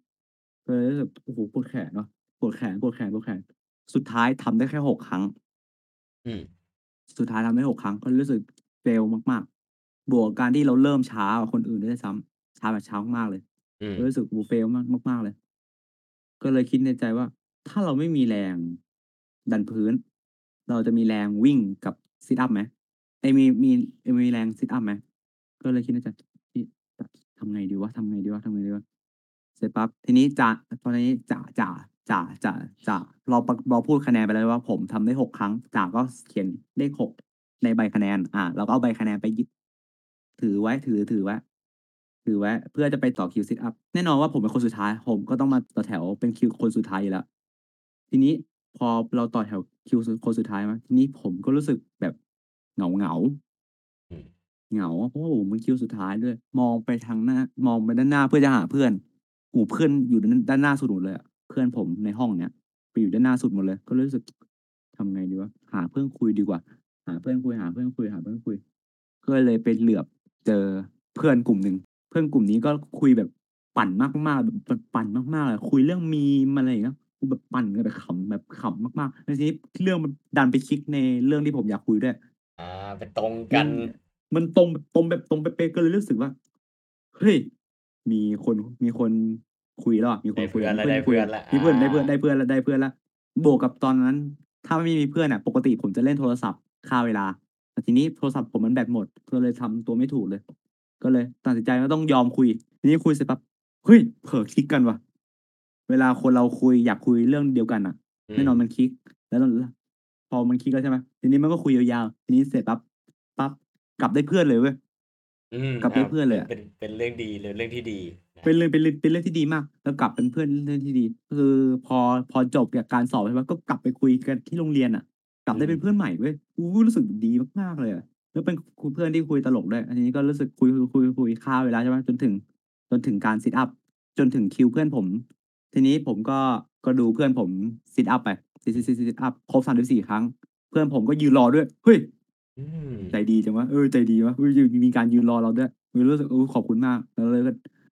[0.65, 2.07] เลยรู้สึกโอ้โฮปวดแขนว่ะ
[2.41, 3.41] ปวดแขนปวดแขนปวดแขน
[3.95, 5.23] สุดท้ายทำได้แค่6ครั้ง
[6.27, 6.43] อืม
[7.19, 8.41] สุดท้ายทำได้6ครั้งก็รู้สึก
[8.85, 13.43] fail มากๆ บวกกับการที่เราเริ่มช้ากว่าคนอื่นด้วยซ้ำช้าแบบช้ามากๆเลย
[13.81, 15.35] อืมก็รู้สึกโอ้โฮ fail มากมากๆเลย
[16.43, 17.27] ก็เลยคิดในใจว่า
[17.69, 18.57] ถ้าเราไม่มีแรง
[19.53, 19.93] ดันพื้น
[20.71, 21.95] เราจะมีแรงวิ่งกับ
[22.27, 22.61] ซิตอัปไหม?
[23.21, 23.71] เอ๊ยมีมี
[24.21, 24.93] มีแรงซิตอัปไหม?
[25.63, 26.09] ก็เลยคิดในใจ
[26.51, 26.65] เฮ้ย
[27.39, 28.85] ทำไงดีวะทำไงดีวะทำไงดีวะ
[29.57, 30.49] เสร็จปั๊บทีนี้จะ
[30.83, 31.69] ตอนนี้จะจะ
[32.11, 32.53] จะจะ
[32.89, 32.97] จะ
[33.29, 33.39] เรา
[33.71, 37.11] เราพูดคะแนนไปแล้วว่า ผมทำได้6ครั้งจ่าก็เขียนเลข6
[37.63, 39.49] ในใบคะแนน อ่าเราก็เอาใบคะแนนไปยึด
[40.41, 41.37] ถือไว้ถือถือไว้
[42.25, 47.25] ถือไว้เพื่อจะไปต่อคิวซิตอัปแน่นอนว่าผมเป็นคนสุดท้าย ผมก็ต้องมาต่อแถวเป็นคิวคนสุดท้ายอยู่แล้ว
[48.11, 48.33] ทีนี้
[48.79, 52.15] พอเราต่อแถวคิวสุคนสุดท้ายมั้งทีนี้ผมก็รู้สึกแบบ
[52.75, 54.25] เหงาๆอืม
[54.73, 58.93] เหงาเพราะว่าผมเป็นคิวสุดท้ายด้วย มองไปทางหน้า มองไปด้านหน้าเพื่อจะหาเพื่อน
[59.51, 62.51] โอ้โฮเพื่อนอยู่ด้านด้านหน้าสุดหมดเลยอะเพื่อนผมในห้องเนี้ย
[62.91, 64.25] ไปอยู่ด้านหน้าสุดหมดเลย ก็เลยรู้สึก
[64.97, 66.59] ทำไงดีวะหาเพื่อนคุยดีกว่า
[67.07, 68.57] หาเพื่อนคุยหาเพื่อนคุยหาเพื่อนคุย
[69.25, 70.07] ก็เลยไปเหลือบ
[70.47, 70.65] เจอ
[71.17, 71.77] เพื่อนกลุ่มหนึ่ง
[72.13, 72.71] เพื่อนกลุ่มนี้ก็
[73.01, 73.29] คุยแบบ
[73.77, 73.89] ปั่น
[74.27, 74.59] มากๆแบบ
[74.95, 82.15] ปั่นมากๆเลยคุยเรื่อง meme อะไรอย่างเงี้ยคือแบบปั่นกันแบบขำแบบขำมากๆแล้วทีนี้เรื่องมันดันไปคลิกในเรื่องที่ผมอยากคุยด้วย
[82.61, 83.69] อาไปตรงมักันน
[84.35, 86.31] มันตรงแบบตรงแบบตรงเป๊ะๆก็เลยรู้สึกว่า
[87.19, 87.37] เฮ้ย
[88.11, 89.13] มีคนมีคน
[89.85, 92.93] คุยแล้วอะมีคได้นเคพุยื่อนมีแล้วเพื่อนได้คุเพื่ยอนแล้วมีเพื่อนได้เพื่อนอาได้เพื่อนแล้วได้เพื่อนแล้ว
[93.45, 94.17] บวกกับตอนนั้น
[94.67, 97.27] ถ้าไม่มีเพื่อนอะปกติผมจะเล่นโทรศัพท์ฆ่าเวลา
[97.73, 100.41] แต่ทีนี้โทรศัพท์ผมมันแบตหมดก็เลยทำตัวไม่ถูกเลย
[101.03, 102.49] ก็เลยตัดสินใจว่าต้องยอมคุย
[102.81, 103.41] ทีนี้คุยเสร็จปั๊บ
[103.85, 104.97] เฮ้ยเผลอคลิกกันว่ะ
[105.91, 107.95] เวลาคนเราคุยอยากคุยเรื่องเดียวกันน่ะ
[108.29, 108.91] อืแน่นอนมมันคลิก
[109.29, 109.65] แล้วเราล
[110.31, 112.79] พอมันคลิกแล้วใช่ไหมทีนี้มันก็คุยยาวๆทีนี้เสร็จปั๊บ
[113.39, 113.51] ปั๊บ
[114.01, 114.75] กลับได้เพื่อนเลยเว้ย
[115.53, 118.01] อืมกลับอาได้เพื่อนเเลป็ยนอะเป็นเป็นเรื่องดีเลยเรื่องที่ดี
[118.37, 121.55] นะเป็นเรื่องเป็นเรื่องเป็นเรื่องที่ดีมาก แล้วกลับเป็นเพื่อนเรื่องที่ดี คือ
[121.87, 121.99] พอ
[122.31, 125.05] พอจบจากการสอบใช่เปล่าก็กลับไปคุยกันที่โรงเรียนน่ะ
[125.47, 130.69] กลัอืบได้เป็นมเพื่อนใหม่เว้ยโอ้โฮรู้สึกดีมากๆเลยอะ แล้วเป็นคุเพื่อนที่คุยตลกด้วย อันนี้ก็รู้สึกคุย
[131.19, 132.33] คุยๆๆฆ่าเวลาใช่เปล่าจนถึง
[132.91, 133.69] จนถึงการซิตอัป
[134.19, 135.07] จนถึงคิวเพื่อนผม
[135.73, 136.39] ทีนี้ผมก็
[136.85, 137.51] ก็ดูเพื่อนผม
[137.95, 138.31] sit up ไป
[138.63, 140.23] ซิซิซิ sit up ครบ34ครั้ง
[140.71, 141.99] เพื่อนผมก็ยืนรอด้วยเฮ้ย
[142.59, 147.43] อืมใจดีจังวะเออใจดีวะเฮ้ยยืนมีการยืนรอเราด้วยเออรู้สึกเออขอบคุณมากเราเลย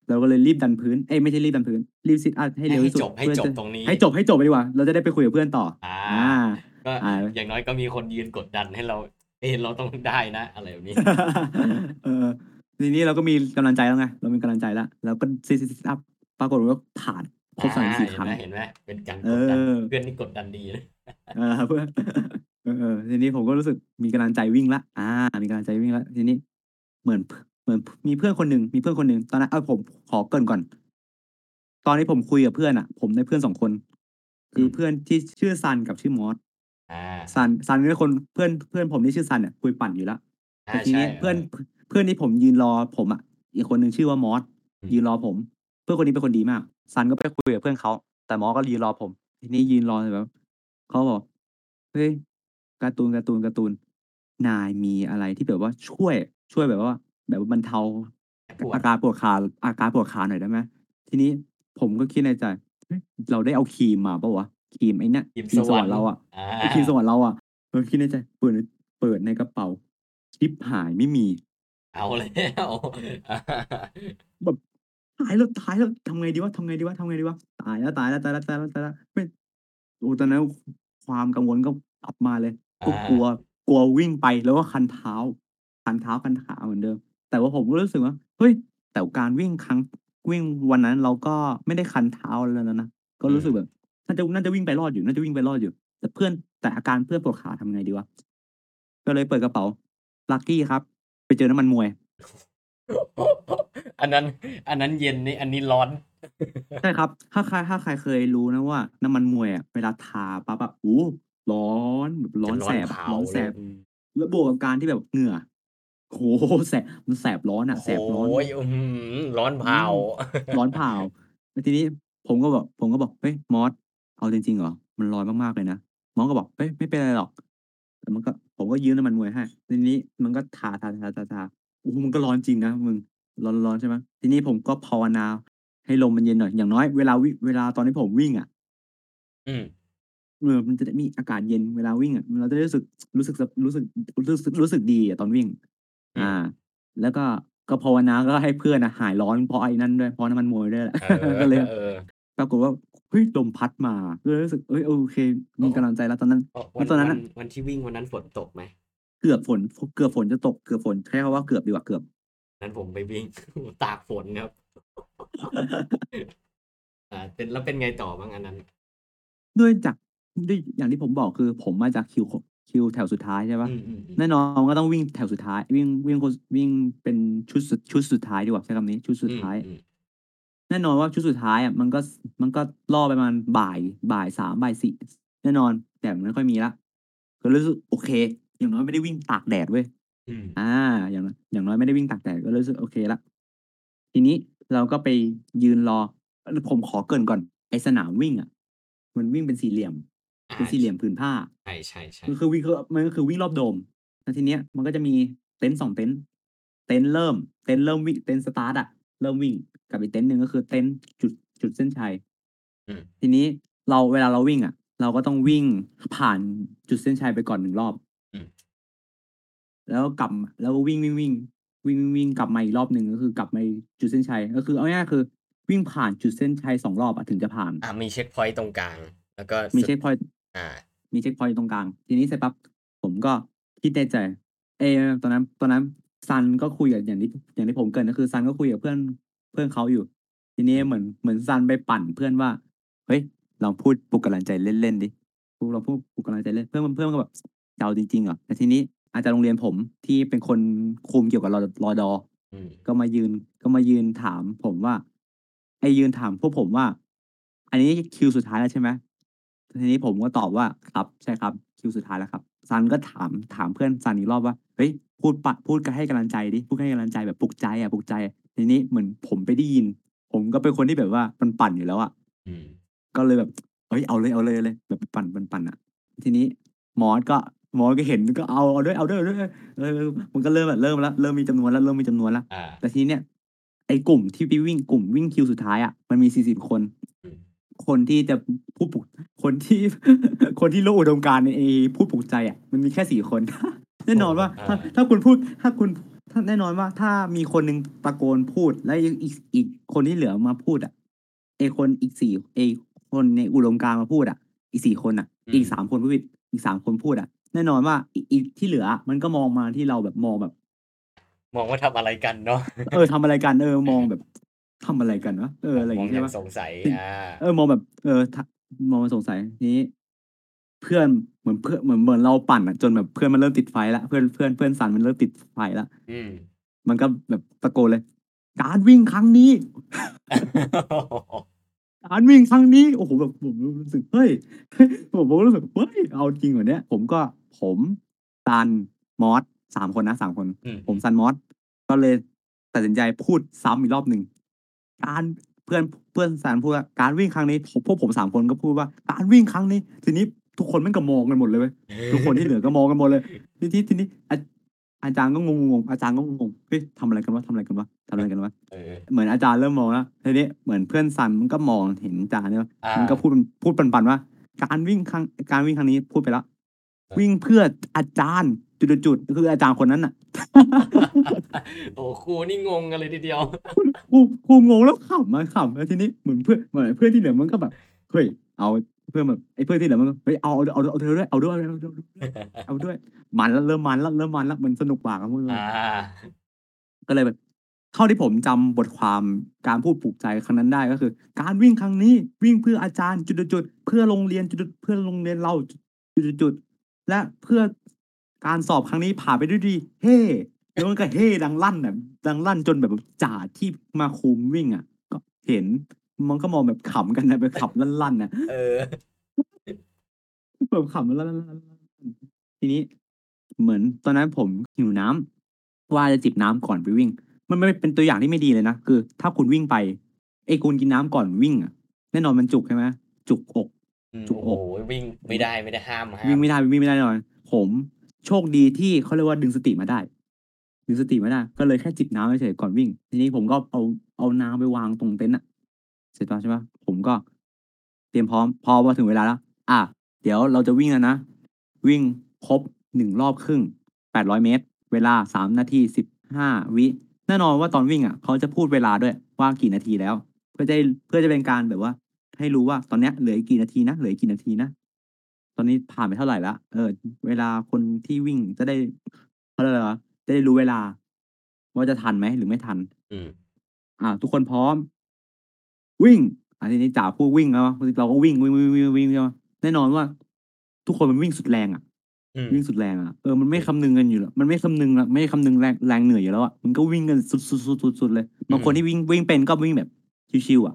[0.08, 6.32] เราก็เลยรีบดันพื้น เอ๊ยไม่ใช่รีบดันพื้น รีบ sit up ให้ให้เร็วให้ที่สุดจบให้เพื่อจบจะตรงนี้ ให้จบให้จบไปดีกว่า เราจะได้ไปคุยกับเพื่อนต่ออาอา
[6.86, 8.96] ก็อาอย่างน้อยก็มีคนยืนกดดันให้เรา
[9.40, 10.94] เอ๊ะเราต้องได้นะ อะไรแบบนี้
[12.04, 12.26] เออ
[12.78, 15.98] ทีนี้เราก็มีกำลังใจแล้วไง เรามีกำลังใจแล้วเราก็ซิซิซิตอัป
[16.40, 17.22] ปรากฏว่าผ่าน
[17.60, 20.82] ครอาบ34เห็คนรั้ไหมงเห็นไหมเป็นการเอกดดันอเพื่อนนี่กดดันดีนะ
[21.36, 21.86] เออเพื่อน
[22.64, 25.08] เออๆทีนี้ผมก็รู้สึกมีกำลังใจวิ่งแล้วอา
[25.42, 26.36] มีกำลังใจวิ่งแล้วทีนี้
[27.02, 29.78] เหมือนพเหมือนพมีเพื่อนคนหนึ่งมีเพื่อนคนหนึ่งตอนนั้นเออผม
[30.10, 30.60] ขอเกริ่นก่อน
[31.86, 33.70] ตอนที่ผมคุยกับเพื่อนอะผมได้เพื่อน2คน
[34.54, 36.36] คอืือม เพื่อนที่ชื่อซันกับชื่อมอส
[36.90, 40.18] อาซันซันเป็นคนเพื่อนเพื่อนผมที่ชื่อซันเนี่ยคุยปั่นอยู่แล้ว
[40.68, 41.54] อาแต่ทีใช่นี้เอเพื่อนอพ
[41.88, 43.20] เพื่อนที่ผมยืนรอผมอะ
[43.56, 44.42] อีกคนหนึ่งชื่อว่ามอส
[44.82, 45.36] อืมยืนรอผม
[45.82, 46.62] เพื่อนคนนี้เป็นคนดีมาก
[46.94, 47.90] ซันก็ไปคุยกับเพื่อนเขา
[48.26, 50.26] แต่มอสก็ยืนรอผม ทีนี้ยืนรอเสร็จแล้ว
[50.90, 51.20] เขาบอก"
[51.92, 52.10] เฮ้ย
[52.82, 53.70] การ์ตูนการ์ตูนการ์ตูน
[54.46, 56.14] นายมีอะไรที่แบบว่าช่วย
[56.52, 56.94] ช่วยแบบว่า
[57.28, 57.80] แบบว่าบรรเทา
[58.46, 59.32] หายปวอาดการปวดขา
[59.64, 60.58] อาการปวดขาหน่อยได้ไหม?"
[61.08, 61.30] ทีนี้
[61.80, 62.44] ผมก็คิดในใจ
[62.86, 63.00] เฮ้ย
[63.30, 64.46] เราได้เอาครีมมาเปล่าวะ?
[64.74, 67.34] ครีมไอ้เนี่ยครีมครีสมสววรรรรค์ค์เราอะอาไอ้ครีมสวรรค์เราอะ
[67.70, 68.58] เราคิดในใจเปิดใน
[69.00, 69.66] เปิดในกระเป๋า
[70.36, 71.26] ชิบหายไม่มี
[71.94, 72.26] เอาแล้
[72.64, 72.68] ว
[73.30, 73.38] อา
[74.44, 74.56] แบบ
[75.20, 79.24] ตายแล้วตายแล้วทำไงดีวะทำไงดีวะทำไงดีวะตายแล้วตายแล้วตายแล้วตายแล้วตายแล้วเฮ้ย
[79.98, 80.40] โอ้ตอนนั้น
[81.06, 81.70] ความกังวลก็
[82.04, 82.52] กลับมาเลย
[82.82, 83.30] อก็กลัวา
[83.68, 85.14] กลัววิ่งไปแล้วก็คันเท้า
[85.84, 86.96] คันเท้าคันขาเหมือนเดิม
[87.30, 88.52] แต่ว่าผมก็รู้สึกว่าเฮ้ย
[88.92, 89.78] แต่การวิ่งครั้ง
[90.30, 91.34] วิ่งวันนั้นเราก็
[91.66, 92.88] ไม่ได้คันเท้าอะไรแล้วนะ
[93.22, 93.68] ก็อืมรู้สึกแบบ
[94.10, 98.06] น่าจะน่าจะวิ่งไปรอดอยู่น่าจะวิ่งไปรอดอยู่ แต่เพื่อนแต่อาการเพื่อนปวดขาทำไงดีวะ
[99.06, 99.64] ก็เลยเปิดกระเป๋า
[100.32, 100.82] ลักกี้ครับ
[101.26, 101.88] ไปเจอน้ำมันมวย
[104.00, 104.24] อันนั้น
[104.68, 105.88] อันนั้นเย็นนี่อันนี้ร้อน
[106.80, 111.02] ใช่ครับ ถ้าใครถ้าใครเคยรู้นะว่า น้ำมันมวยอะเวลาทาปั๊บอะโอ้โฮ
[111.52, 113.74] ร้อนแบบร้จอนนร้แสอนบเผอะาร้อนแสเลยบอืม
[114.16, 115.34] แล้วบวกกับการที่แบบเหงื่อ
[116.10, 118.80] โอ้โฮแสบมันแสบร้อนโออะ้โฮแสบร้อนอื้อฮื
[119.14, 119.94] อร้อนอืเผาม
[120.56, 120.92] ร้อนเผา
[121.52, 121.84] แล้วทีนี้
[122.28, 123.72] ผมก็บอก ผมก็บอก"เฮ้ยมอส
[124.20, 124.72] เอาจริง ๆ เหรอ?
[124.98, 125.78] มันร้อนมาก ๆ เลยนะ"
[126.16, 127.30] มอสก็บอก"เฮ้ย ไม่เป็นไรหรอก"
[128.02, 132.96] แล้วมันก็ ผมก็ยืมน้ำมันมวยให้ ทีนี้มันก็ทาๆๆ ๆ โอ้โฮ มันก็ร้อนจริงนะมึง
[133.44, 135.26] ร้อน ๆ ใช่ไหม ทีนี้ผมก็ภาวนา
[135.86, 138.46] ให้ลมมันเย็นหน่อย อย่างน้อยเวลาวิ่งเวลาตอนที่ผมวิ่งอะ
[139.46, 139.62] อืม
[140.40, 142.84] เออ มันจะได้มีอากาศเย็นเวลาวิ่งอะ เราจะได้รู้สึก
[143.18, 143.84] รู้สึก ส รู้สึก
[144.30, 145.46] รู้สึก รู้สึกดีอะตอนวิ่ง
[146.16, 146.40] อือา ม
[147.00, 147.24] แล้วก็
[147.68, 151.04] ก็ภาวนา ก็ให้เพื่อนอะหายร้อน เพราะไอ้นั่นด้วย เพราะน้ำมันมวยด้วยแหละ เอ
[151.40, 152.70] ก็เลยอๆปรากฏว่า
[153.10, 155.16] เฮ้ยลมพัดมาก็เลยรู้สึกเฮ้ยโอเค
[155.58, 158.62] โอมี้กำลังใจแล้วตอนนั้นโอ้แวันล้วตอนนั้วันนน่ะวันที่วิ่งวันนั้นฝนตกไหม?
[159.20, 159.60] เกือบฝน
[159.96, 162.02] เกือบฝนจะตกเกือบฝนใช้คำว่าเกือบดีกว่าเกือบ
[162.62, 163.24] นั้นผมไปวิ่ง
[163.84, 164.50] ตากฝนครับ
[167.12, 168.56] อ่าเป็นแล้วเป็นไงต่อบ้างอันนั้น
[169.60, 169.96] ด้วยจาก
[170.48, 172.24] ด้วยอย่างที่ผมบอกคือ ผมมาจากคิว
[172.70, 176.68] คิวแถวสุดท้ายใช่ปะอืมอืมอืมแน่นอนก็ต้องวิ่งแถวสุดท้าย วิ่งวิ่งคนวิ่ง
[177.02, 177.16] เป็น
[177.50, 179.78] ชุดสุดชุดสุดท้ายดีกว่าใช้คำนี้ ชุดสุดท้ายอืม
[180.70, 182.00] แน่นอนว่าชุดสุดท้ายอะมันก็
[182.42, 182.60] มันก็
[182.94, 183.78] ล่อไปประมาณบ่าย
[184.12, 184.94] บ่ายสามบ่ายสี่
[185.42, 186.70] แน่นอนแต่มันไม่ค่อยมีละ
[187.42, 188.10] ก็รู้สึกโอเค
[188.58, 189.84] อย่างน้อยไม่ได้วิ่งตากแดดเว้ย
[190.28, 190.70] อืมอ่า
[191.10, 193.18] อย่างน้อยอย่างน้อยไม่ได้วิ่งตากแดดก็รู้สึกโอเคละ
[194.12, 194.36] ทีนี้
[194.72, 195.08] เราก็ไป
[195.64, 195.98] ยืนรอ
[196.68, 198.48] ผมขอเกริ่นก่อนไอสนามวิ่งอะ
[199.16, 199.94] มันวิ่งเป็นสี่เหลี่ยม
[200.50, 201.32] อ่าเป็นสี่เหลี่ยมผืนผ้า
[201.64, 203.74] ใช่ใช่ใช่มันคือวิ่งคือมันก็คือวิ่งรอบโดม
[204.22, 205.14] แล้วทีเนี้ยมันก็จะมี
[205.58, 206.18] เต็นท์สองเต็นท์
[206.86, 208.88] เต็นท์เริ่ม เต็นท์เริ่มวิ่งเต็นท์สตาร์ทอะ
[209.22, 209.54] เริ่มวิ่ง
[209.90, 212.12] กับอีกเต็นท์หนึ่งก็คือเต็นท์จุดจุดเส้นชัย
[212.88, 213.44] อืมทีนี้
[213.90, 215.64] เราเวลาเราวิ่งอะเราก็ต้องวิ่ง
[216.16, 216.38] ผ่าน
[216.88, 217.94] จุดเส้นชัยไปก่อนหนึ่งรอบ
[218.34, 218.46] อืม
[219.90, 221.32] แล้วกลับแล้วก็วิ่งวิ่งวิ่ง
[221.86, 223.62] วิ่งวิ่งวิ่งกลับมาอีกรอบหนึ่งก็คือกลับมา
[224.00, 225.22] จุดเส้นชัยก็คือเอาง่ายๆคือ
[225.70, 228.98] วิ่งผ่านจุดเส้นชัยสองรอบอะถึงจะผ่านอ่ามีเช็คพอยต์ตรงกลาง
[229.36, 230.22] แล้วก็มีสุดเช็คพอยต์
[230.56, 230.66] อ่า
[231.14, 232.54] มีเช็คพอยต์ตรงกลาง ทีนี้เสร็จปั๊บ
[233.02, 233.32] ผมก็
[233.82, 234.16] คิดในใจ
[234.78, 235.82] เออตอนนั้นตอนนั้น
[236.28, 238.98] ซันก็คุยกับอย่างที่อย่างที่ผมเกริ่นก็คือซันก็คุยกับเพื่อน
[239.52, 240.04] เพื่อนเขาอยู่
[240.54, 242.50] ทีนี้เหมือนเหมือนซันไปปั่นเพื่อนว่า
[243.06, 243.20] เฮ้ย
[243.62, 245.08] ลองพูดปลุกกำลังใจเล่นๆดิ
[245.56, 247.30] พูดเราพูดปลุกกำลังใจเล่นเพื่อนเพื่อนก็แบบ
[247.78, 248.80] จะเอาจริงๆเหรอแต่ทีนี้
[249.14, 249.74] อาจารย์โรงเรียนผม
[250.06, 250.58] ที่เป็นคน
[251.10, 252.10] คุมเกี่ยวกับรอรอดอ
[252.52, 253.30] อืมก็มายืน
[253.62, 254.94] ก็มายืนถามผมว่า
[255.80, 256.86] ไอ้ยืนถามพวกผมว่า
[257.70, 258.88] อันนี้คิวสุดท้ายแล้วใช่ไหม
[259.80, 269.86] ทีนี้ผมก็ตอบว่าครับใช่ครับ คิวสุดท้ายแล้วครับซันก็ถามถามเพื่อนซันอีกรอบว่าเฮ้ยพูดปะพูดกันให้กำลังใจดิพูดให้กำลังใจแบบปลุกใจอะปลุกใจอะ ทีนี้เหมือนผมไปได้ยิน
[270.32, 272.10] ผมก็เป็นคนที่แบบว่ามันปั่นอยู่แล้วอะ
[272.48, 272.64] อืม
[273.16, 273.50] ก็เลยแบบ
[273.88, 275.76] เฮ้ยเอาเลยเอาเลยเอาเลย แบบปั่นปั่นปั่นอะ
[276.22, 276.46] ทีนี้
[277.00, 277.36] มอสก็
[277.78, 283.20] มอสก็เห็นก็เอาเอาด้วยเอาด้วยเอาด้วยเออมันก็เริ่มแบบเริ่มแล้วเริ่มมีจำนวนแล้วเริ่มมีจำนวนแล้วอ่าแต่ทีเนี้ย
[283.88, 286.80] ไอ้กลุ่มที่ไปวิ่งกลุ่มวิ่งคิวสุดท้ายอะมันมีสี่สิบคน
[287.24, 287.36] อืม
[287.86, 288.34] คนที่จะ
[288.76, 289.04] ผู้ปลุก
[289.42, 289.80] คนที่
[290.60, 293.40] คนที่รู้อุดมการณ์ในไอ้ผู้ปลุกใจอะมันมีแค่สี่คน
[294.06, 295.88] แน่นอนว่าถ้าถ้าคุณพูดถ้าคุณ
[296.30, 300.92] ถ้าแน่นอนว่าถ้ามีคนหนึ่งตะโกนพูด แล้วอีกอีกอีกคนที่เหลือมาพูดอะ
[301.58, 302.66] ไอ้คนอีกสี่ไอ้
[303.12, 304.36] คนในอุดมการณ์มาพูดอะ
[304.72, 306.10] อีกสี่คนอะอีกสามคนพูด
[306.52, 310.52] อีกสามคนพูดอะ แน่นอนว่าอีกอีกที่เหลือมันก็มองมาที่เราแบบมองแบบ
[311.56, 312.60] มองว่าทำอะไรกันเนาะ
[312.92, 314.20] เออทำอะไรกันเออมองแบบ
[314.86, 317.08] ทำอะไรกันวะเอออะไรอย่างมองเงี้ยอใช่ย่างปะ สงสัย อ่า
[317.40, 318.42] เออมองแบบเออทะ
[318.90, 319.80] มองมาสงสัยทีนี้
[320.82, 321.08] เพื่อน
[321.40, 326.30] เหมือนเพื่อนเหมือนเหมือนเราปั่นอะจนแบบเพื่อนมันเริ่มติดไฟแล้วเพื่อนเพื่อนเพื่อนสันมันเริ่มติดไฟแล้วอืม
[326.88, 328.02] มันก็แบบตะโกนเลย
[328.62, 329.50] การวิ่งครั้งนี้
[332.06, 334.30] การวิ่งครั้งนี้โอ้โหแบบผมรู้สึกเฮ้ย
[335.12, 337.20] ผมผมรู้สึกเฮ้ยเอาจริงเหรอเนี้ยผมก็
[337.60, 337.78] ผม
[338.46, 338.68] ซัน
[339.22, 339.42] มอส
[339.76, 341.34] สามคนนะสามคน อืมผมซันมอส
[341.88, 342.14] ก็เลย
[342.74, 344.22] ตัดสินใจพูดซ้ำอีกรอบหนึ่ง
[345.04, 345.22] การ
[345.64, 350.24] เพื่อนเพื่อนซันพูดว่าการวิ่งครั้งนี้ผมพวกผมสามคนก็พูดว่า การวิ่งครั้งนี้ ทีนี้
[350.60, 351.72] ทุกคนมันก็มองกันหมดเลยเว้ย
[352.12, 353.22] ทุกคนที่เหลือก็มองกันหมดเลย
[353.58, 354.36] ทีนี้ทีนี้อา
[355.04, 363.30] อาจารย์ก็งงๆอาจารย์ก็งงๆเฮ้ยทำอะไรกันวะทำอะไรกันวะทำอะไรกันวะเออเหมือนอาจารย์เริ่มมองแล้วทีนี้เหมือนเพื่อนซันมันก็มองเห็นอาจารย์เนี่ยอ่ามันก็พูด
[363.62, 364.18] พูดปันๆว่า
[364.62, 367.60] การวิ่งครั้งการวิ่งครั้งนี้พูดไปแล้วเออวิ่งเพื่อ
[367.96, 368.52] อาจารย์
[369.06, 370.12] จุดๆๆคืออาจารย์คนนั้นน่ะ
[371.94, 373.40] โอ้ครูนี่งงกันเลยทีเดียว
[374.12, 377.72] กูกูงงแล้วขำมาขำแล้วทีนี้เหมือนเพื่อนเหมือนเพื่อนที่เหลือมันก็แบบ
[378.10, 378.26] เฮ้ย
[378.58, 378.68] เอา
[379.10, 381.94] เพื่อนแบบไอ้เพื่อนที่เหลือมันก็เฮ้ยเอาเอาเอาเอาเธอด้วยเอาด้วยเอาด้วย
[382.66, 382.96] เอาด้วย
[383.38, 385.64] มันแล้วเริ่มมันแล้วเริ่มมันแล้วมันสนุกปากแล้วมึงอ่า
[387.08, 387.36] ก็เลยแบบ
[387.94, 389.22] เท่าที่ผมจำบทความ
[389.68, 395.54] การพูดปลุกใจครั้งนั้นได้ก็คือ การวิ่งครั้งนี้วิ่งเพื่ออาจารย์จุดๆๆเพื่อโรงเรียนจุดๆเพื่อโรงเรียนเรา
[396.42, 397.60] จุดๆๆและเพื่อ
[398.46, 400.18] การสอบครั้งนี้ผ่านไปด้วยดี เฮ้
[400.72, 401.96] แล้วมันก็เฮ้ดังลั่นแบบ
[402.26, 402.92] ดังลั่นจนแบบ
[403.22, 403.68] จ่าที่
[404.00, 405.16] มาคุมวิ่งอะ ก็
[405.48, 405.66] เห็น
[406.28, 408.76] มันก็มองแบบขำกันนะแบบขำลั่นๆนะเออ
[410.70, 412.80] แบบขำลั่นๆทีนี้
[413.62, 417.10] เหมือนตอนนั้นผมหิวน้ำว่าจะจิบน้ำก่อนไปวิ่ง
[417.50, 419.76] มันไม่เป็นตัวอย่างที่ไม่ดีเลยนะคือ ถ้าคุณวิ่งไป
[420.46, 421.72] ไอ้คุณกินน้ำก่อนวิ่งอะ
[422.12, 422.84] แน่นอนมันจุกใช่ไหม
[423.28, 423.68] จุกอก
[424.14, 427.18] อืมจุกโอ้อกโหวิ่งไม่ได้ไม่ได้ห้ามห้ามวิ่งไม่ได้วิ่งไม่ได้แน่นอน
[427.52, 427.68] ผม
[428.26, 429.98] โชคดีที่เขาเรียกว่าดึงสติมาได้
[430.86, 433.80] ดึงสติมาได้ ก็เลยแค่จิบน้ำเฉยๆก่อนวิ่ง ทีนี้ผมก็เอา
[434.18, 435.49] เอาน้ำไปวางตรงเต็นท์อะเส
[436.20, 437.14] ร็จแล้วใช่ปะผมก็
[438.10, 439.38] เตรียมพร้อม พอมาถึงเวลาแล้ว
[439.70, 439.80] อะ
[440.22, 441.16] เดี๋ยวเราจะวิ่งแล้วนะ
[441.88, 442.02] วิ่ง
[442.46, 442.60] ครบ
[442.96, 443.60] หนึ่งรอบครึ่ง
[444.12, 446.06] แปดร้อยเมตร เวลาสามนาทีสิบ
[446.36, 446.86] ห้าวิ
[447.28, 450.14] แน่นอนว่าตอนวิ่งอะ เขาจะพูดเวลาด้วยว่ากี่นาทีแล้ว
[450.52, 450.74] เพื่อจะ
[451.06, 451.92] เพื่อจะเป็นการแบบว่า
[452.38, 454.68] ให้รู้ว่าตอนเนี้ยเหลืออีกกี่นาทีนะ เหลืออีกกี่นาทีนะ
[455.56, 456.88] ตอนนี้ผ่านไปเท่าไรแล้วเออ
[457.26, 458.76] เวลาคนที่วิ่งจะได้
[459.52, 460.78] เขาเรียกอะไรวะจะได้รู้เวลา
[461.76, 462.78] ว่าจะทันไหมหรือไม่ทัน
[463.12, 463.28] อืม
[464.00, 464.74] อ่า ทุกคนพร้อม
[466.04, 466.20] วิ่ง
[466.60, 467.62] อาทีนี้จ๋าพูดวิ่งแล้ว
[467.98, 469.32] เราก็วิ่งวิ่งๆๆๆๆใช่เปล่า
[469.62, 470.04] แน่นอนว่า
[470.86, 471.82] ทุกคนมันวิ่งสุดแรงอะ
[472.34, 477.36] อืมวิ่งสุดแรงอะเออมันไม่อืมคำนึงกันอยู่แล้วมันไม่คำนึงอะไม่คำนึงแรงแรงเหนื่อยอยู่แล้วอะมันก็วิ่งกันสุ
[478.06, 479.88] ดๆๆๆๆเลยอืบางคนมที่วิ่งวิ่งเป็นก็วิ่งแบบ
[480.46, 480.74] ชิลๆอะ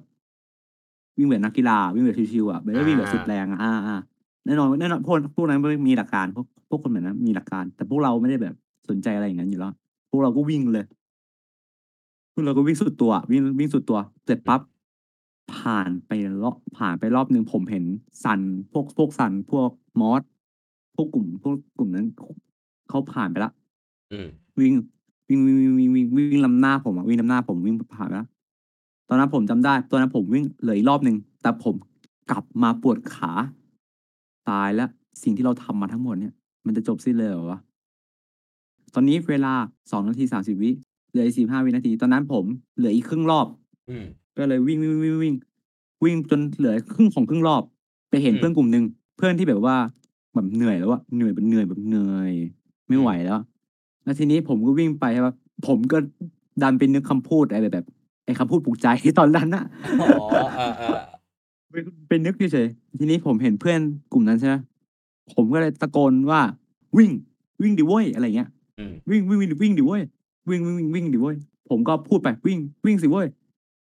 [1.18, 8.56] วิ่งแบบนักกีฬาวิ่งแบบชิลๆอะไม่ได้อาวิ่งแบบสุดแรงอะอาๆแน่นอนแน่นอนพวกพวกนั้นมันมีหลักการพวกพวกคนแบบนั้นมีหลักการ แต่พวกเราไม่ได้แบบ
[8.90, 9.72] สนใจอะไรอย่างงั้นอยู่แล้ว
[10.10, 10.86] พวกเราก็วิ่งเลย
[12.34, 14.62] พวกเราก็วิ่งสุดตัวอะวิ่งวิ่งสุดตัวเสร็จปั๊บ
[15.54, 16.12] ผ่านไป
[16.44, 17.86] รอบผ่านไปรอบหนึ่งผมเห็น
[18.24, 18.40] ซัน
[18.72, 19.70] พวกพวกซันพวก
[20.02, 20.22] มอส
[20.96, 22.08] พวกกลุ่มพวกกลุ่มนั้น
[22.90, 23.54] เขาผ่านไปแล้ว
[24.12, 24.28] อืม
[24.60, 24.74] วิ่ง
[25.30, 28.28] วิ่งๆๆๆๆวิ่งนำหน้าผมอะวิ่งนำหน้าผมวิ่งผ่านไปแล้ว
[29.10, 31.76] ตอนนั้นผมจำได้ ตอนนั้นผมวิ่งเหลืออีกรอบหนึ่งแต่ผม
[32.32, 33.32] กลับมาปวดขา
[34.50, 34.90] ตายแล้ว
[35.24, 36.34] สิ่งที่เราทำมาทั้งหมดเนี่ย
[36.66, 37.60] มันจะจบสิ้นเลยเหรอวะ?
[38.94, 39.54] ตอนนี้เวลา
[39.92, 40.72] 2นาที30วิ
[41.10, 42.46] เหลืออีก15วินาที ตอนนั้นผม
[42.78, 43.48] เหลืออีกครึ่งรอบ
[43.90, 44.06] อืม
[44.38, 45.36] ก็เลยวิ่งๆๆๆวิ่ง
[46.04, 47.64] วิ่งจนเหลือครึ่งของครึ่งรอบ
[48.10, 48.84] ไปเห็นอืเพื่อมนกลุ่มหนึ่ง
[49.18, 49.76] เพื่อนที่แบบว่า
[50.34, 52.32] แบบเหนื่อยแล้วอะเหนื่อยแบบเหนื่อยแบบเหนื่อย
[52.88, 53.40] ไมอื่ไหวมแล้ว
[54.04, 55.34] แล้วทีนี้ผมก็วิ่งไปใช่เปล่า
[55.68, 55.98] ผมก็
[56.62, 57.86] ดันไปนึกคำพูดอะไรแบบ
[58.26, 58.88] ไอ้คำพูดปลุกใจ
[59.20, 59.64] ตอนนั้นน่ะ
[60.02, 60.08] อ๋อ
[60.58, 61.76] อาๆไป
[62.08, 63.80] ไปนึกเฉยๆทีนี้ผมเห็นเพื่อน
[64.14, 64.56] กลุ่มนั้นใช่ไหม
[65.34, 66.42] ผมก็เลยตะโกนว่า"
[66.98, 67.12] วิ่ง
[67.62, 70.02] วิ่งดิโว้ย"อะไรอย่างเงี้ยอืม"วิ่งวิ่งวิ่งวิ่งดิโว้ย
[70.50, 71.36] วิ่งวิ่งวิ่งวิ่งดิโว้ย"
[71.70, 73.28] ผมก็พูดไป"วิ่งวิ่งสิโว้ย"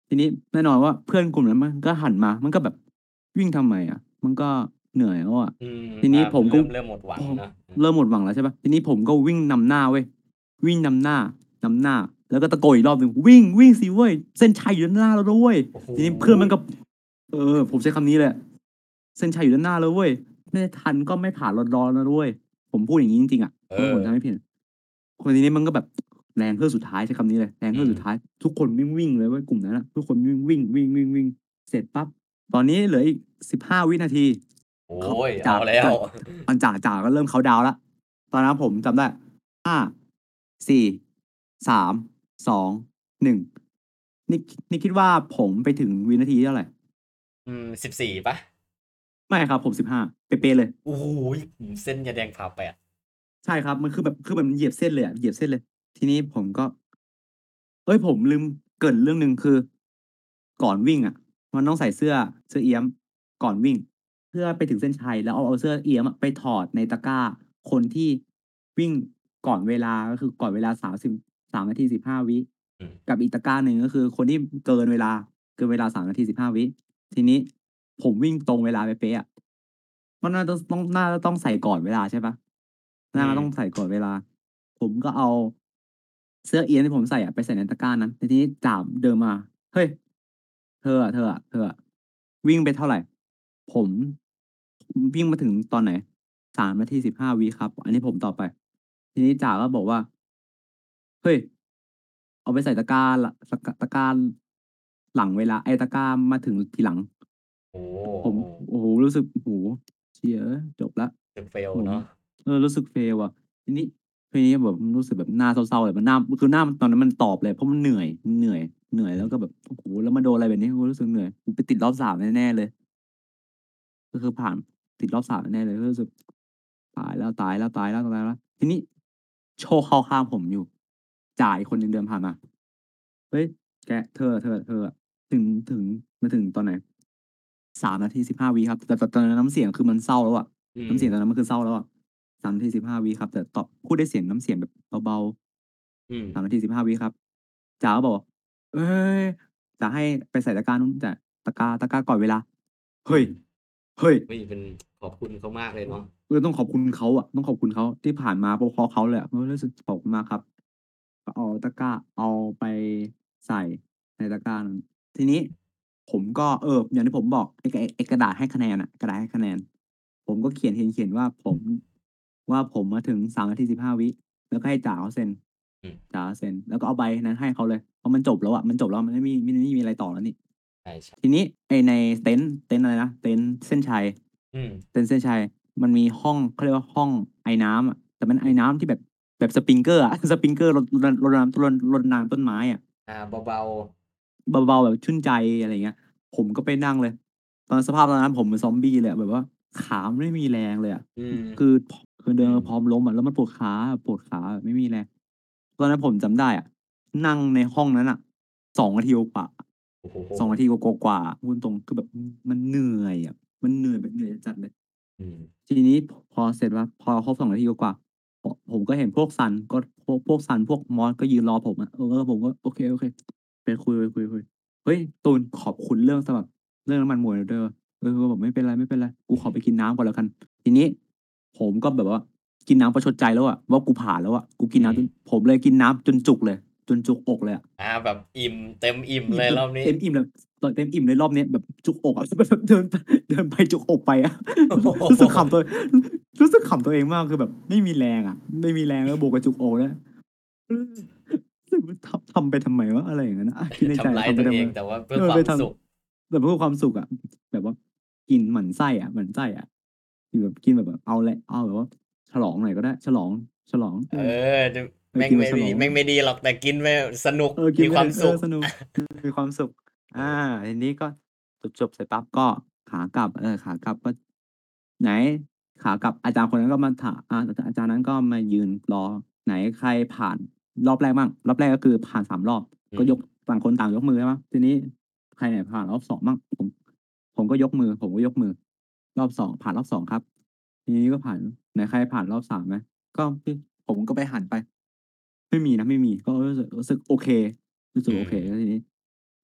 [0.08, 2.74] ทีนี้แน่นอนว่าเพื่อนกลุ่มนั้นมันก็หันมา มันก็แบบ"
[3.38, 4.48] วิ่งทำไมอะมันก็
[4.94, 10.04] เหนื่อยแล้วอะ"อืมทีนี้อาผมเรก็ิ่มเริ่มหมดหวังพอเนาะอืมเริ่มหมดหวังแล้วใช่เปล่าทีนี้ผมก็วิ่งนำหน้าเว้ย
[10.66, 11.16] วิ่งนำหน้า
[11.64, 11.96] นำหน้า
[12.30, 16.56] แล้วก็ตะโกนอีกรอบหนึ่ง"วิ่งวิ่งสิโว้ยเส้นชัยอยู่ด้านหน้าเรานะเว้ย"โอ้โฮทีนี้เพื่อนมันก็
[17.30, 18.36] เออ ผมใช้คำนี้เลยอะ"
[19.18, 20.10] เส้นชัยอยู่ด้านหน้าแล้วเว้ย
[20.50, 22.30] ไม่ทันก็ไม่ผ่านรอดอแล้วนะเว้ย"
[22.72, 24.34] ผมพูดอย่างงี้จริงๆอะเอว่าผมอจำไม่ผิด
[25.22, 25.86] คนทีนี้มันก็แบบ
[26.38, 30.60] แรงเฮือกสุดท้ายใช้คำนี้เลยแรงอืเฮือกสุดมท้าย ทุกคนวิ่งวิ่งเลยเว้ยกลุ่มนั้นน่ะทุกคนวิ่งวิ่ง
[30.96, 32.06] วิ่งๆๆเสร็จปั๊บ
[32.54, 33.18] ตอนนี้เหลืออีก
[33.52, 34.24] 15วินาที
[34.88, 35.90] โอ้เขาโฮจ๋าเอาแล้วก็
[36.48, 37.76] อันจ๋าจ๋าก็เริ่มเคานต์ดาวน์แล้ว
[38.32, 39.06] ตอนนั้นผมจำได้
[39.66, 39.78] 5
[40.68, 40.84] 4
[41.68, 41.92] 3
[42.48, 42.70] 2
[43.24, 43.38] 1
[44.30, 46.64] นี่นี่คิดว่าผมไปถึงวินาทีที่เท่าไร?
[47.46, 48.36] อืม14เปล่า?
[49.28, 51.04] ไม่ครับผม15เป๊ะๆเลยโอ้โฮ
[51.58, 52.74] อืมเส้นยาแดงผ่าแปด
[53.44, 55.62] ใช่ครับมันคือแบบคือแบบมันเหยียบเส้นเลยอะเหยียบเส้นเลย
[55.96, 56.64] ทีนี้ผมก็
[57.84, 58.42] เฮ้ย ผมลืม
[58.78, 59.56] เกริ่นเรื่องหนึ่ง คือ
[60.62, 61.14] ก่อนวิ่งอะ
[61.54, 62.14] มันต้องใส่เสื้อ
[62.48, 62.84] เสื้อเอี๊ยม
[63.42, 63.76] ก่อนวิ่ง
[64.30, 67.20] เพื่อไปถึงเส้นชัย แล้วเอา เอาเสื้อเอี๊ยมอะไปถอดในตะกร้า
[67.70, 68.08] คนที่
[68.78, 68.92] วิ่ง
[69.46, 71.12] ก่อนเวลา ก็คือก่อนเวลา 30
[71.52, 72.38] 3 นาที 15 วิ
[72.80, 75.10] อืม กับอีกตะกร้าหนึ่ง ก็คือคนที่เกินเวลา
[75.56, 76.64] เกินเวลา 3 นาที 15 วิ
[77.14, 77.38] ทีนี้
[78.02, 79.26] ผมวิ่งตรงเวลาเป๊ะ ๆ อะ
[80.22, 82.34] มันน่าจะต้อง น่าจะต้องใส่ก่อนเวลา ใช่เปล่า?
[83.14, 84.12] อืน่าจะต้อมงใส่ก่อนเวลา
[84.80, 85.28] ผมก็เอา
[86.46, 89.32] เสื้อเอี๊ยมที่ผมใส่อะไปใส่ในตะกร้านั้นแต่ทีนี้จ๋าเดินมา"
[89.74, 89.88] เฮ้ย
[90.82, 91.76] เธออะเธออะเธออะ
[92.48, 92.94] วิ่งไปเท่าไร?"
[93.72, 93.88] ผม
[95.14, 95.92] วิ่งมาถึงตอนไหน?
[96.58, 98.42] 3นาที15วิครับ อันนี้ผมตอบไป
[99.12, 99.98] ทีนี้จ๋าก็บอกว่า"
[101.22, 101.38] เฮ้ย
[102.42, 104.06] เอาไปใส่ตะกร้าลตะตะกร้า
[105.16, 106.98] หลังเวลา ไอ้ตะกร้ามาถึงทีหลัง"
[107.72, 107.80] โอ้
[108.24, 108.34] ผม
[108.68, 109.48] โอ้โฮรู้สึกโอ้โฮ
[110.14, 112.00] เชี่ยเอ้ยจบแล้วรู้สึก fail ผมเนาะ
[112.44, 113.32] เออรู้สึก fail อะ
[113.64, 113.86] ทีนี้
[114.36, 118.60] ทีนี้แบบรู้สึกแบบหน้าเศร้าๆเลยมันหน้าคือหน้าตอนนั้นมันตอบเลยเพราะมันเหนื่อยมันเหนื่อย
[118.94, 122.68] เหนื่อยอืแล้วก็มแบบโอ้โฮแล้วมาโดนอะไรแบบนี้โอ้รู้สึกเหนื่อยกูไปติดรอบ3แน่ๆเลย
[124.14, 124.56] ก็คือผ่าน
[125.00, 126.08] ติดรอบ3แน่ๆเลยก็รู้สึก
[126.96, 128.78] ตายแล้วตายแล้วตายแล้วตายแล้ว ทีนี้
[129.60, 130.64] โชคเข้าข้างผมอยู่
[131.40, 132.32] จ่าอีกคนหนึ่งเดินผ่านมา"
[133.30, 133.44] เฮ้ย
[133.86, 134.92] แกเธออะเธออะเธออะ
[135.32, 135.82] ถึงถึง
[136.20, 136.72] มันถึงตอนไหน?"
[137.82, 141.84] 3นาที15วิครับแต่แต่ตอนนั้นน้ำเสียงคือมันเศร้าแล้วอะอืน้ำเสียงตอนมนั้นมันคือเศร้าแล้วอะ
[142.46, 144.72] 3นาที15วิครับ แต่ตอบพูดด้วยเสียงน้ำเสียงแบบ
[145.04, 145.18] เบา
[146.10, 147.12] อืมๆ3นาที15วิครับ
[147.82, 148.24] จ๋าก็บอกว่า"
[148.74, 148.82] เฮ้
[149.20, 149.22] ย
[149.80, 151.12] จะให้ไปใส่ตะกร้านู้นแต่
[151.46, 152.38] ตะกร้าตะกร้าก่อนเวลา"
[153.06, 153.24] เอืฮ้ยม
[154.00, 154.60] เฮ้ย เฮ้ยเป็น
[155.00, 160.42] ขอบคุณเขามากเลยเนาะเออต้องขอบคุณเขาอะต้องขอบคุณเขาที่ผ่านมาเพราะเพราะเขาเลยอะเออรู้สึกขอบคุณมากครับ
[161.24, 162.28] ก็เอาตะกร้าเอา
[162.58, 162.64] ไป
[163.46, 163.62] ใส่
[164.18, 164.78] ในตะกร้านั้น
[165.16, 165.40] ทีนี้
[166.10, 169.58] ผมก็เอออย่างที่ผมบอกไอ้ไอ้ไอ้กระดาษให้คะแนนอะกระดาษให้คะแนน
[170.26, 171.58] ผมก็เขียนเขียนๆว่าผม
[172.50, 174.08] ว่าผมมาถึง3นาที15วิ
[174.50, 175.28] แล้วก็ให้จ๋าเขาเซ็น
[175.82, 180.34] อืม จ๋าเซ็น แล้วก็เอาใบนั้นให้เขาเลย เพราะมันจบแล้วอะมันจบแล้วมันไม่มีไม่ไม่มีอะไรต่อแล้วนี่
[180.82, 181.92] ใช่ๆทีนี้ไอ้ใน
[182.22, 184.04] เต็นท์เต็นท์อะไรนะ เต็นท์เส้นชัย
[184.54, 185.40] อืม เต็นท์เส้นชัย
[185.82, 187.10] มันมีห้องเขาเรียกว่าห้อง
[187.44, 189.00] ไอน้ำอะแต่เป็นไอน้ำที่แบบ
[189.38, 193.16] แบบสปริงเกอร์อะ สปริงเกอร์รดรดรดน้ำรดรดน้ำต้นไม้อะอา
[193.46, 195.30] เบาๆเบาๆแบบชื่นใจ
[195.62, 195.96] อะไรอย่างเงี้ย
[196.36, 197.12] ผมก็ไปนั่งเลย
[197.68, 199.42] ตอนสภาพตอนนั้นผมเหมือนซอมบี้เลยอะแบบว่า
[199.84, 201.72] ขามันไม่มีแรงเลยอะอืมคือ
[202.28, 203.72] คือเดินอืมพร้อมล้มอะแล้วมันปวดขา
[204.06, 205.06] ปวดขาไม่มีแรง
[205.78, 206.66] ตอนนั้นผมจำได้อะ
[207.26, 208.18] นั่งในห้องนั้นอะ
[208.78, 209.46] สองนาทีกว่า
[210.02, 210.74] โอ้โหสองนาทีก
[211.06, 212.08] ว่าๆพูดตรงคือแบบ
[212.48, 214.72] มันเหนื่อยอะมันเหนื่อยแบบเหนื่อยจัดเลย
[215.20, 215.96] อืมทีนี้
[216.32, 223.04] พอเสร็จว่าพอครบสองนาทีกว่าๆผมผมก็เห็นพวกซันก็พวกพวกซันพวกมอสก็ยืนรอผมอะเออผมก็โอเคโอเค
[223.64, 224.42] ไปคุยไปคุยคุย
[224.84, 226.46] เฮ้ยตูนขอบคุณเรื่องสำหรับ
[226.86, 227.66] เรื่องน้ำมันมวยเด้อ
[228.00, 230.26] เออบอกไม่เป็นไรไม่เป็นไรกูขอไปกินน้ำก่อนแล้วกัน
[230.62, 230.86] ทีนี้
[231.58, 232.20] ผมก็แบบว่า
[232.68, 236.56] กินน้ำประชดใจแล้วอะว่ากูผ่านแล้วอะกูกินน้ำจนผมเลยกินน้ำจนจุกเลย
[236.88, 240.26] จนจุกอกเลยอะอ่าแบบอิ่มเต็มอิ่มเลยรอบนี้ เต็มอิ่มเลย
[240.76, 242.84] เต็มอิ่มเลยรอบเนี้ยแบบจุกอกอะแบบเดิน
[243.28, 244.32] เดินไปจุกอกไปอะ
[244.68, 245.60] โอ้โหรู้สึกขำตัว
[246.40, 249.92] รู้สึกขำตัวเองมากคือแบบ ไม่มีแรงอะไม่มีแรงแล้วบวกกับจุกอกแล้ว
[252.06, 255.72] ทำทำไปทำไมวะอะไรอย่างนั้นอะคิดในใจทำร้ายทำไปตัวทำเอไมงแต่ว่าเพื่อเออความไปทำสุข
[256.30, 257.06] แต่เพื่อความสุขอะ
[257.52, 257.74] แบบว่า
[258.30, 259.66] กินหมั่นไส้อะหมั่นไส้อะ
[260.36, 261.86] กินแบบกินแบบเอาแหละเอาแบบว่า
[262.32, 263.30] ฉลองหน่อยก็ได้ ฉลอง
[263.70, 264.22] ฉลอง เอ
[264.58, 264.62] อ
[265.12, 266.86] แม่งกินไม่ฉลดีองแม่งไม่ดีหรอกแต่กินไป
[267.26, 268.62] สนุกเออกินมีไปความเอสุขอสนุก
[269.24, 269.70] มีความสุข
[270.18, 270.32] อ่า
[270.66, 271.06] ทีนี้ก็
[271.60, 272.46] จบจบเสร็จปั๊บก็
[272.90, 274.10] ขากลับ เออขากลับก็
[275.02, 275.10] ไหน
[275.82, 279.04] ขากลับอาจารย์คนนั้นก็มาถามอาอาจารย์นั้นก็มายืนรอ
[279.46, 280.36] ไหนใครผ่าน
[280.86, 283.18] รอบแรกบ้างรอบแรกก็คือผ่านสามรอบอืมก็ยก
[283.48, 284.74] ต่างคนต่างยกมือใช่ไหมทีนี้
[285.36, 286.66] ใครไหนผ่านรอบสองบ้างผม
[287.36, 288.50] ผมก็ยกมือ ผมก็ยกมือ
[289.18, 290.22] รอบสองผ่านรอบสองครับ
[290.82, 291.38] ทีนี้ก็ผ่าน
[291.74, 292.76] ไหนใครผ่านรอบสามไหม
[293.16, 293.22] ก็
[293.86, 294.54] ผมก็ไปหันไป
[295.50, 297.28] ไม่มีนะไม่มี ก็รู้สึกรู้สึกโอเค
[297.94, 298.80] รู้สึกโอเคแล้วทีนี้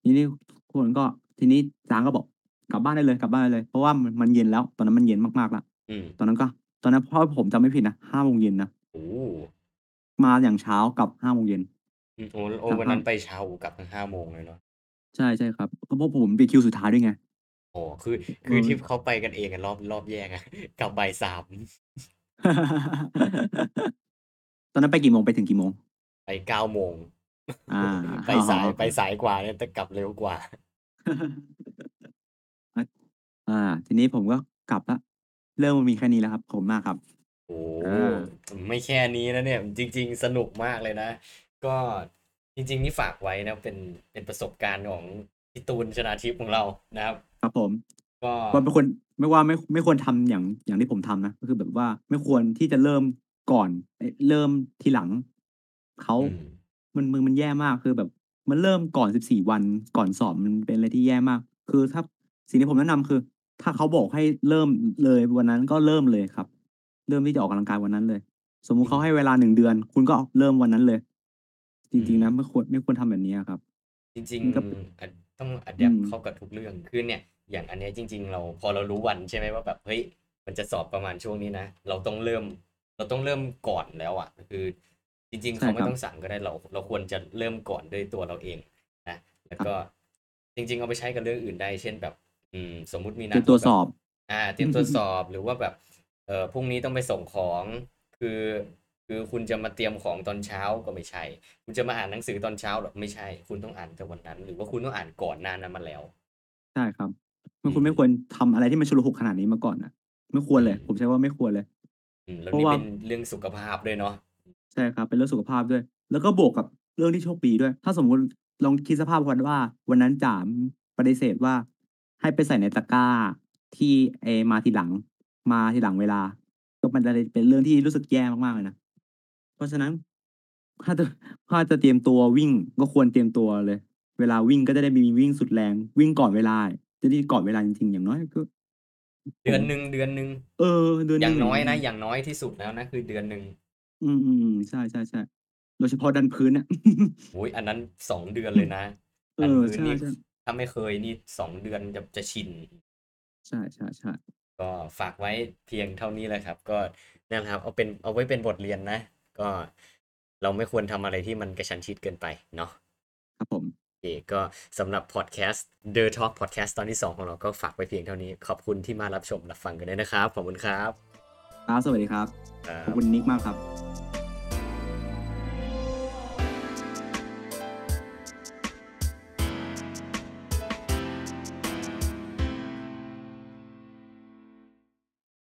[0.02, 1.04] ทีนี้ทุกคนก็
[1.38, 1.60] ทีนี้
[1.90, 2.24] จางก็บอก
[2.72, 6.46] กลับบ้านได้เลยกลับบ้านได้เลย เพราะว่ามันมันเย็นแล้ว ตอนนั้นมันเย็นมากๆแล้วอืมตอนนั้นก็
[6.82, 9.04] ตอนนั้นเพราะผมจำไม่ผิดนะห้าโมงเย็นนะโอ้
[10.24, 11.62] มาอย่างเช้ากลับห้าโมงเย็น
[12.18, 14.58] อืมโอ้โอ้ครับวันนั้นไปเช้ากลับตั้งห้าโมงเลยเนาะ
[15.16, 17.10] ใช่ใช่ครับก็เพราะผมเป็นคิวสุดท้ายด้วยไง
[17.72, 18.16] โอ้คือ
[18.46, 20.42] คือเออที่เขาไปกันเองกันรอบ รอบแยกอะ
[20.80, 21.44] กลับบ่ายสาม
[24.72, 25.70] ตอนนั้นไปกี่โมง ไปถึงกี่โมง
[26.26, 26.94] ไปเก้าโมง
[27.72, 27.84] อ่า
[28.26, 30.36] ไปสายไปสายกว่าเนี่ย แต่กลับเร็วกว่า
[33.48, 34.36] อ่า ทีนี้ผมก็
[34.70, 34.98] กลับละ
[35.58, 36.96] เรื่องมันมีแค่นี้แล้วครับผมมากครับ
[37.48, 38.14] โอ้อ่า
[38.68, 41.10] ไม่แค่นี้นะเนี่ย จริง ๆ สนุกมากเลยนะ
[41.64, 41.76] ก็
[42.56, 43.76] จริง ๆ นี่ฝากไว้นะ เป็น
[44.12, 45.04] เป็นประสบการณ์ของ
[45.52, 46.62] พี่ตูน ชนาทิพย์ของเรา
[46.96, 47.70] นะครับ ครับผม
[48.22, 48.84] ก็ว่าเป็นคน
[49.18, 53.02] ไม่ว่าไม่ไม่ควรทำอย่างอย่างที่ผมทำนะก็คือแบบว่าไม่ควรที่จะเริ่ม
[53.52, 53.68] ก่อน
[53.98, 54.50] เอ้ยเริ่ม
[54.82, 55.08] ทีหลัง
[56.02, 56.42] เขาอืม
[56.96, 58.08] มันมันมันแย่มากคือแบบ
[58.50, 59.62] มันเริ่มก่อนสิบสี่วัน
[59.96, 61.40] ก่อนสอบมันเป็นอะไรที่แย่มาก
[61.70, 62.02] คือถ้า
[62.50, 63.20] สิ่งที่ผมแนะนำคือ
[63.62, 64.68] ถ้าเขาบอกให้เริ่ม
[65.04, 66.46] เลยวันนั้นก็เริ่มเลยครับ
[67.08, 68.20] เริ่มที่จะออกกำลังกายวันนั้นเลย
[68.66, 70.98] สมมุติเขาให้เวลาหนึ่งเดือน คุณก็เริ่มวันนั้นเลย
[71.92, 73.60] จริงๆนะไม่ควรไม่ควรทำแบบนี้ครับ
[74.14, 75.06] จริงมันก็ๆอะ
[75.38, 77.20] ต้องอัดแออืปม เข้ากับทุกเรื่องคือเนี่ย
[77.50, 80.00] อย่างอันเนี้ยจริง ๆ เราพอเรารู้วันใช่ไหมว่าแบบเฮ้ย
[80.46, 82.44] มันจะสอบประมาณช่วงนี้นะเราต้องเริ่ม
[82.96, 84.64] เราต้องเริ่มก่อนแล้วอะคือ
[85.30, 88.58] จริงๆใช่เขาไม่ครับต้องสั่งก็ได้เรา เราควรจะเริ่มก่อนด้วยตัวเราเอง
[89.08, 89.16] นะ
[89.48, 89.72] แล้วก็
[90.56, 92.14] จริง ๆ เอาไปใช้กับเรื่องอื่นได้ เช่นแบบ
[92.52, 93.86] อืม สมมุติมีเตนัรีดยมตัวแบบสอบ
[94.30, 95.74] อ่าเตรียมตัวสอบหรือว่าแบบ
[96.26, 97.64] เออพรุ่งนี้ต้องไปส่งของ
[98.18, 98.40] คือ
[99.06, 101.22] คือคุณจะมาเตรียมของตอนเช้าก็ไม่ใช่
[101.64, 106.02] คุณจะมาอ่านหนังสือตอนเช้าหรอไม่ใช่ คุณต้องอ่านแต่วันนั้น หรือว่าคุณต้องอ่านก่อนหน้านั้นมาแล้ว
[106.72, 107.10] ใช่ครับ
[107.62, 109.90] มันคุณไม่ควรทำอะไรที่มันชุลหุกขนาดนี้มาก่อนนะ
[110.32, 111.64] ไม่ควรเลย ผมใช้ว่าไม่ควรเลย
[112.26, 114.12] อืมแล้วเพราะนี่ว่า เป็นเรื่องสุขภาพด้วยเนาะ
[114.72, 115.82] ใช่ครับ เป็นเรื่องสุขภาพด้วย
[116.12, 118.22] แล้วก็บวกกับเรื่องที่โชคดีด้วย ถ้าสมมุติ
[118.64, 119.56] ลองคิดสภาพวันว่า
[119.90, 120.46] วันนั้นจ๋าม
[120.98, 121.54] ปฏิเสธว่า
[122.20, 123.06] ให้ไปใส่ในตะกร้า
[123.76, 123.92] ที่
[124.22, 124.90] เออมาทีหลัง
[125.52, 126.20] มาทีหลังเวลา
[126.80, 128.74] ก็มันจะเป็นเรื่องที่รู้สึกแย่มากๆเลยนะ
[129.56, 129.92] เพราะฉะนั้น
[130.84, 131.04] ถ้าจะ
[131.48, 132.50] ถ้าจะเตรียมตัววิ่ง
[132.80, 133.78] ก็ควรเตรียมตัวเลย
[134.18, 136.56] เวลาวิ่งก็จะได้มีวิ่งสุดแรง วิ่งก่อนเวลา
[137.02, 138.40] จะได้ก่อนเวลาจริงๆอย่างน้อยก็
[139.44, 140.28] เดือนหนึ่งเดือนหนึ่ง
[140.60, 143.42] เออ เดือนหอนึ่ย่างน้อยนะ อย่างน้อยที่สุดแล้วนะคือเดือนหนึ่ง
[144.04, 145.20] อืมอืมอืมใช่ใช่ใช่
[145.78, 146.66] โดยเฉพาะดันพื้นเนี่ย
[147.32, 147.78] โอ้ยอันนั้น
[148.10, 148.84] สองเดือนเลยนะ
[149.36, 150.10] เออันอพื้นใช่นี่ใช่
[150.44, 152.50] ถ้าไม่เคยนี่สองเดือนจะจะชิน
[153.48, 154.12] ใช่ใช่ใช่
[154.60, 155.32] ก็ฝากไว้
[155.66, 156.78] เพียงเท่านี้แหละครับ ก็
[157.30, 158.98] นั่นแหละครับ เอาเป็นเอาไว้เป็นบทเรียนนะ
[159.38, 159.48] ก็
[160.42, 162.26] เราไม่ควรทำอะไรที่มันกระชั้นชิดเกินไป
[162.56, 162.70] เนาะ
[163.38, 164.40] ครับผมโอ เคก็
[164.78, 170.90] สำหรับพอดแคสต์ The Talk Podcast ตอนที่ 2 ของเราก็ฝากไว้เพียงเท่านี้ ขอบคุณที่มารับชมรับฟังกันด้วยนะครับ ขอบคุณครับ
[171.66, 172.26] ครับ สวัสดีครับ
[172.68, 173.56] ครัขอบบคุณนิกมากครับ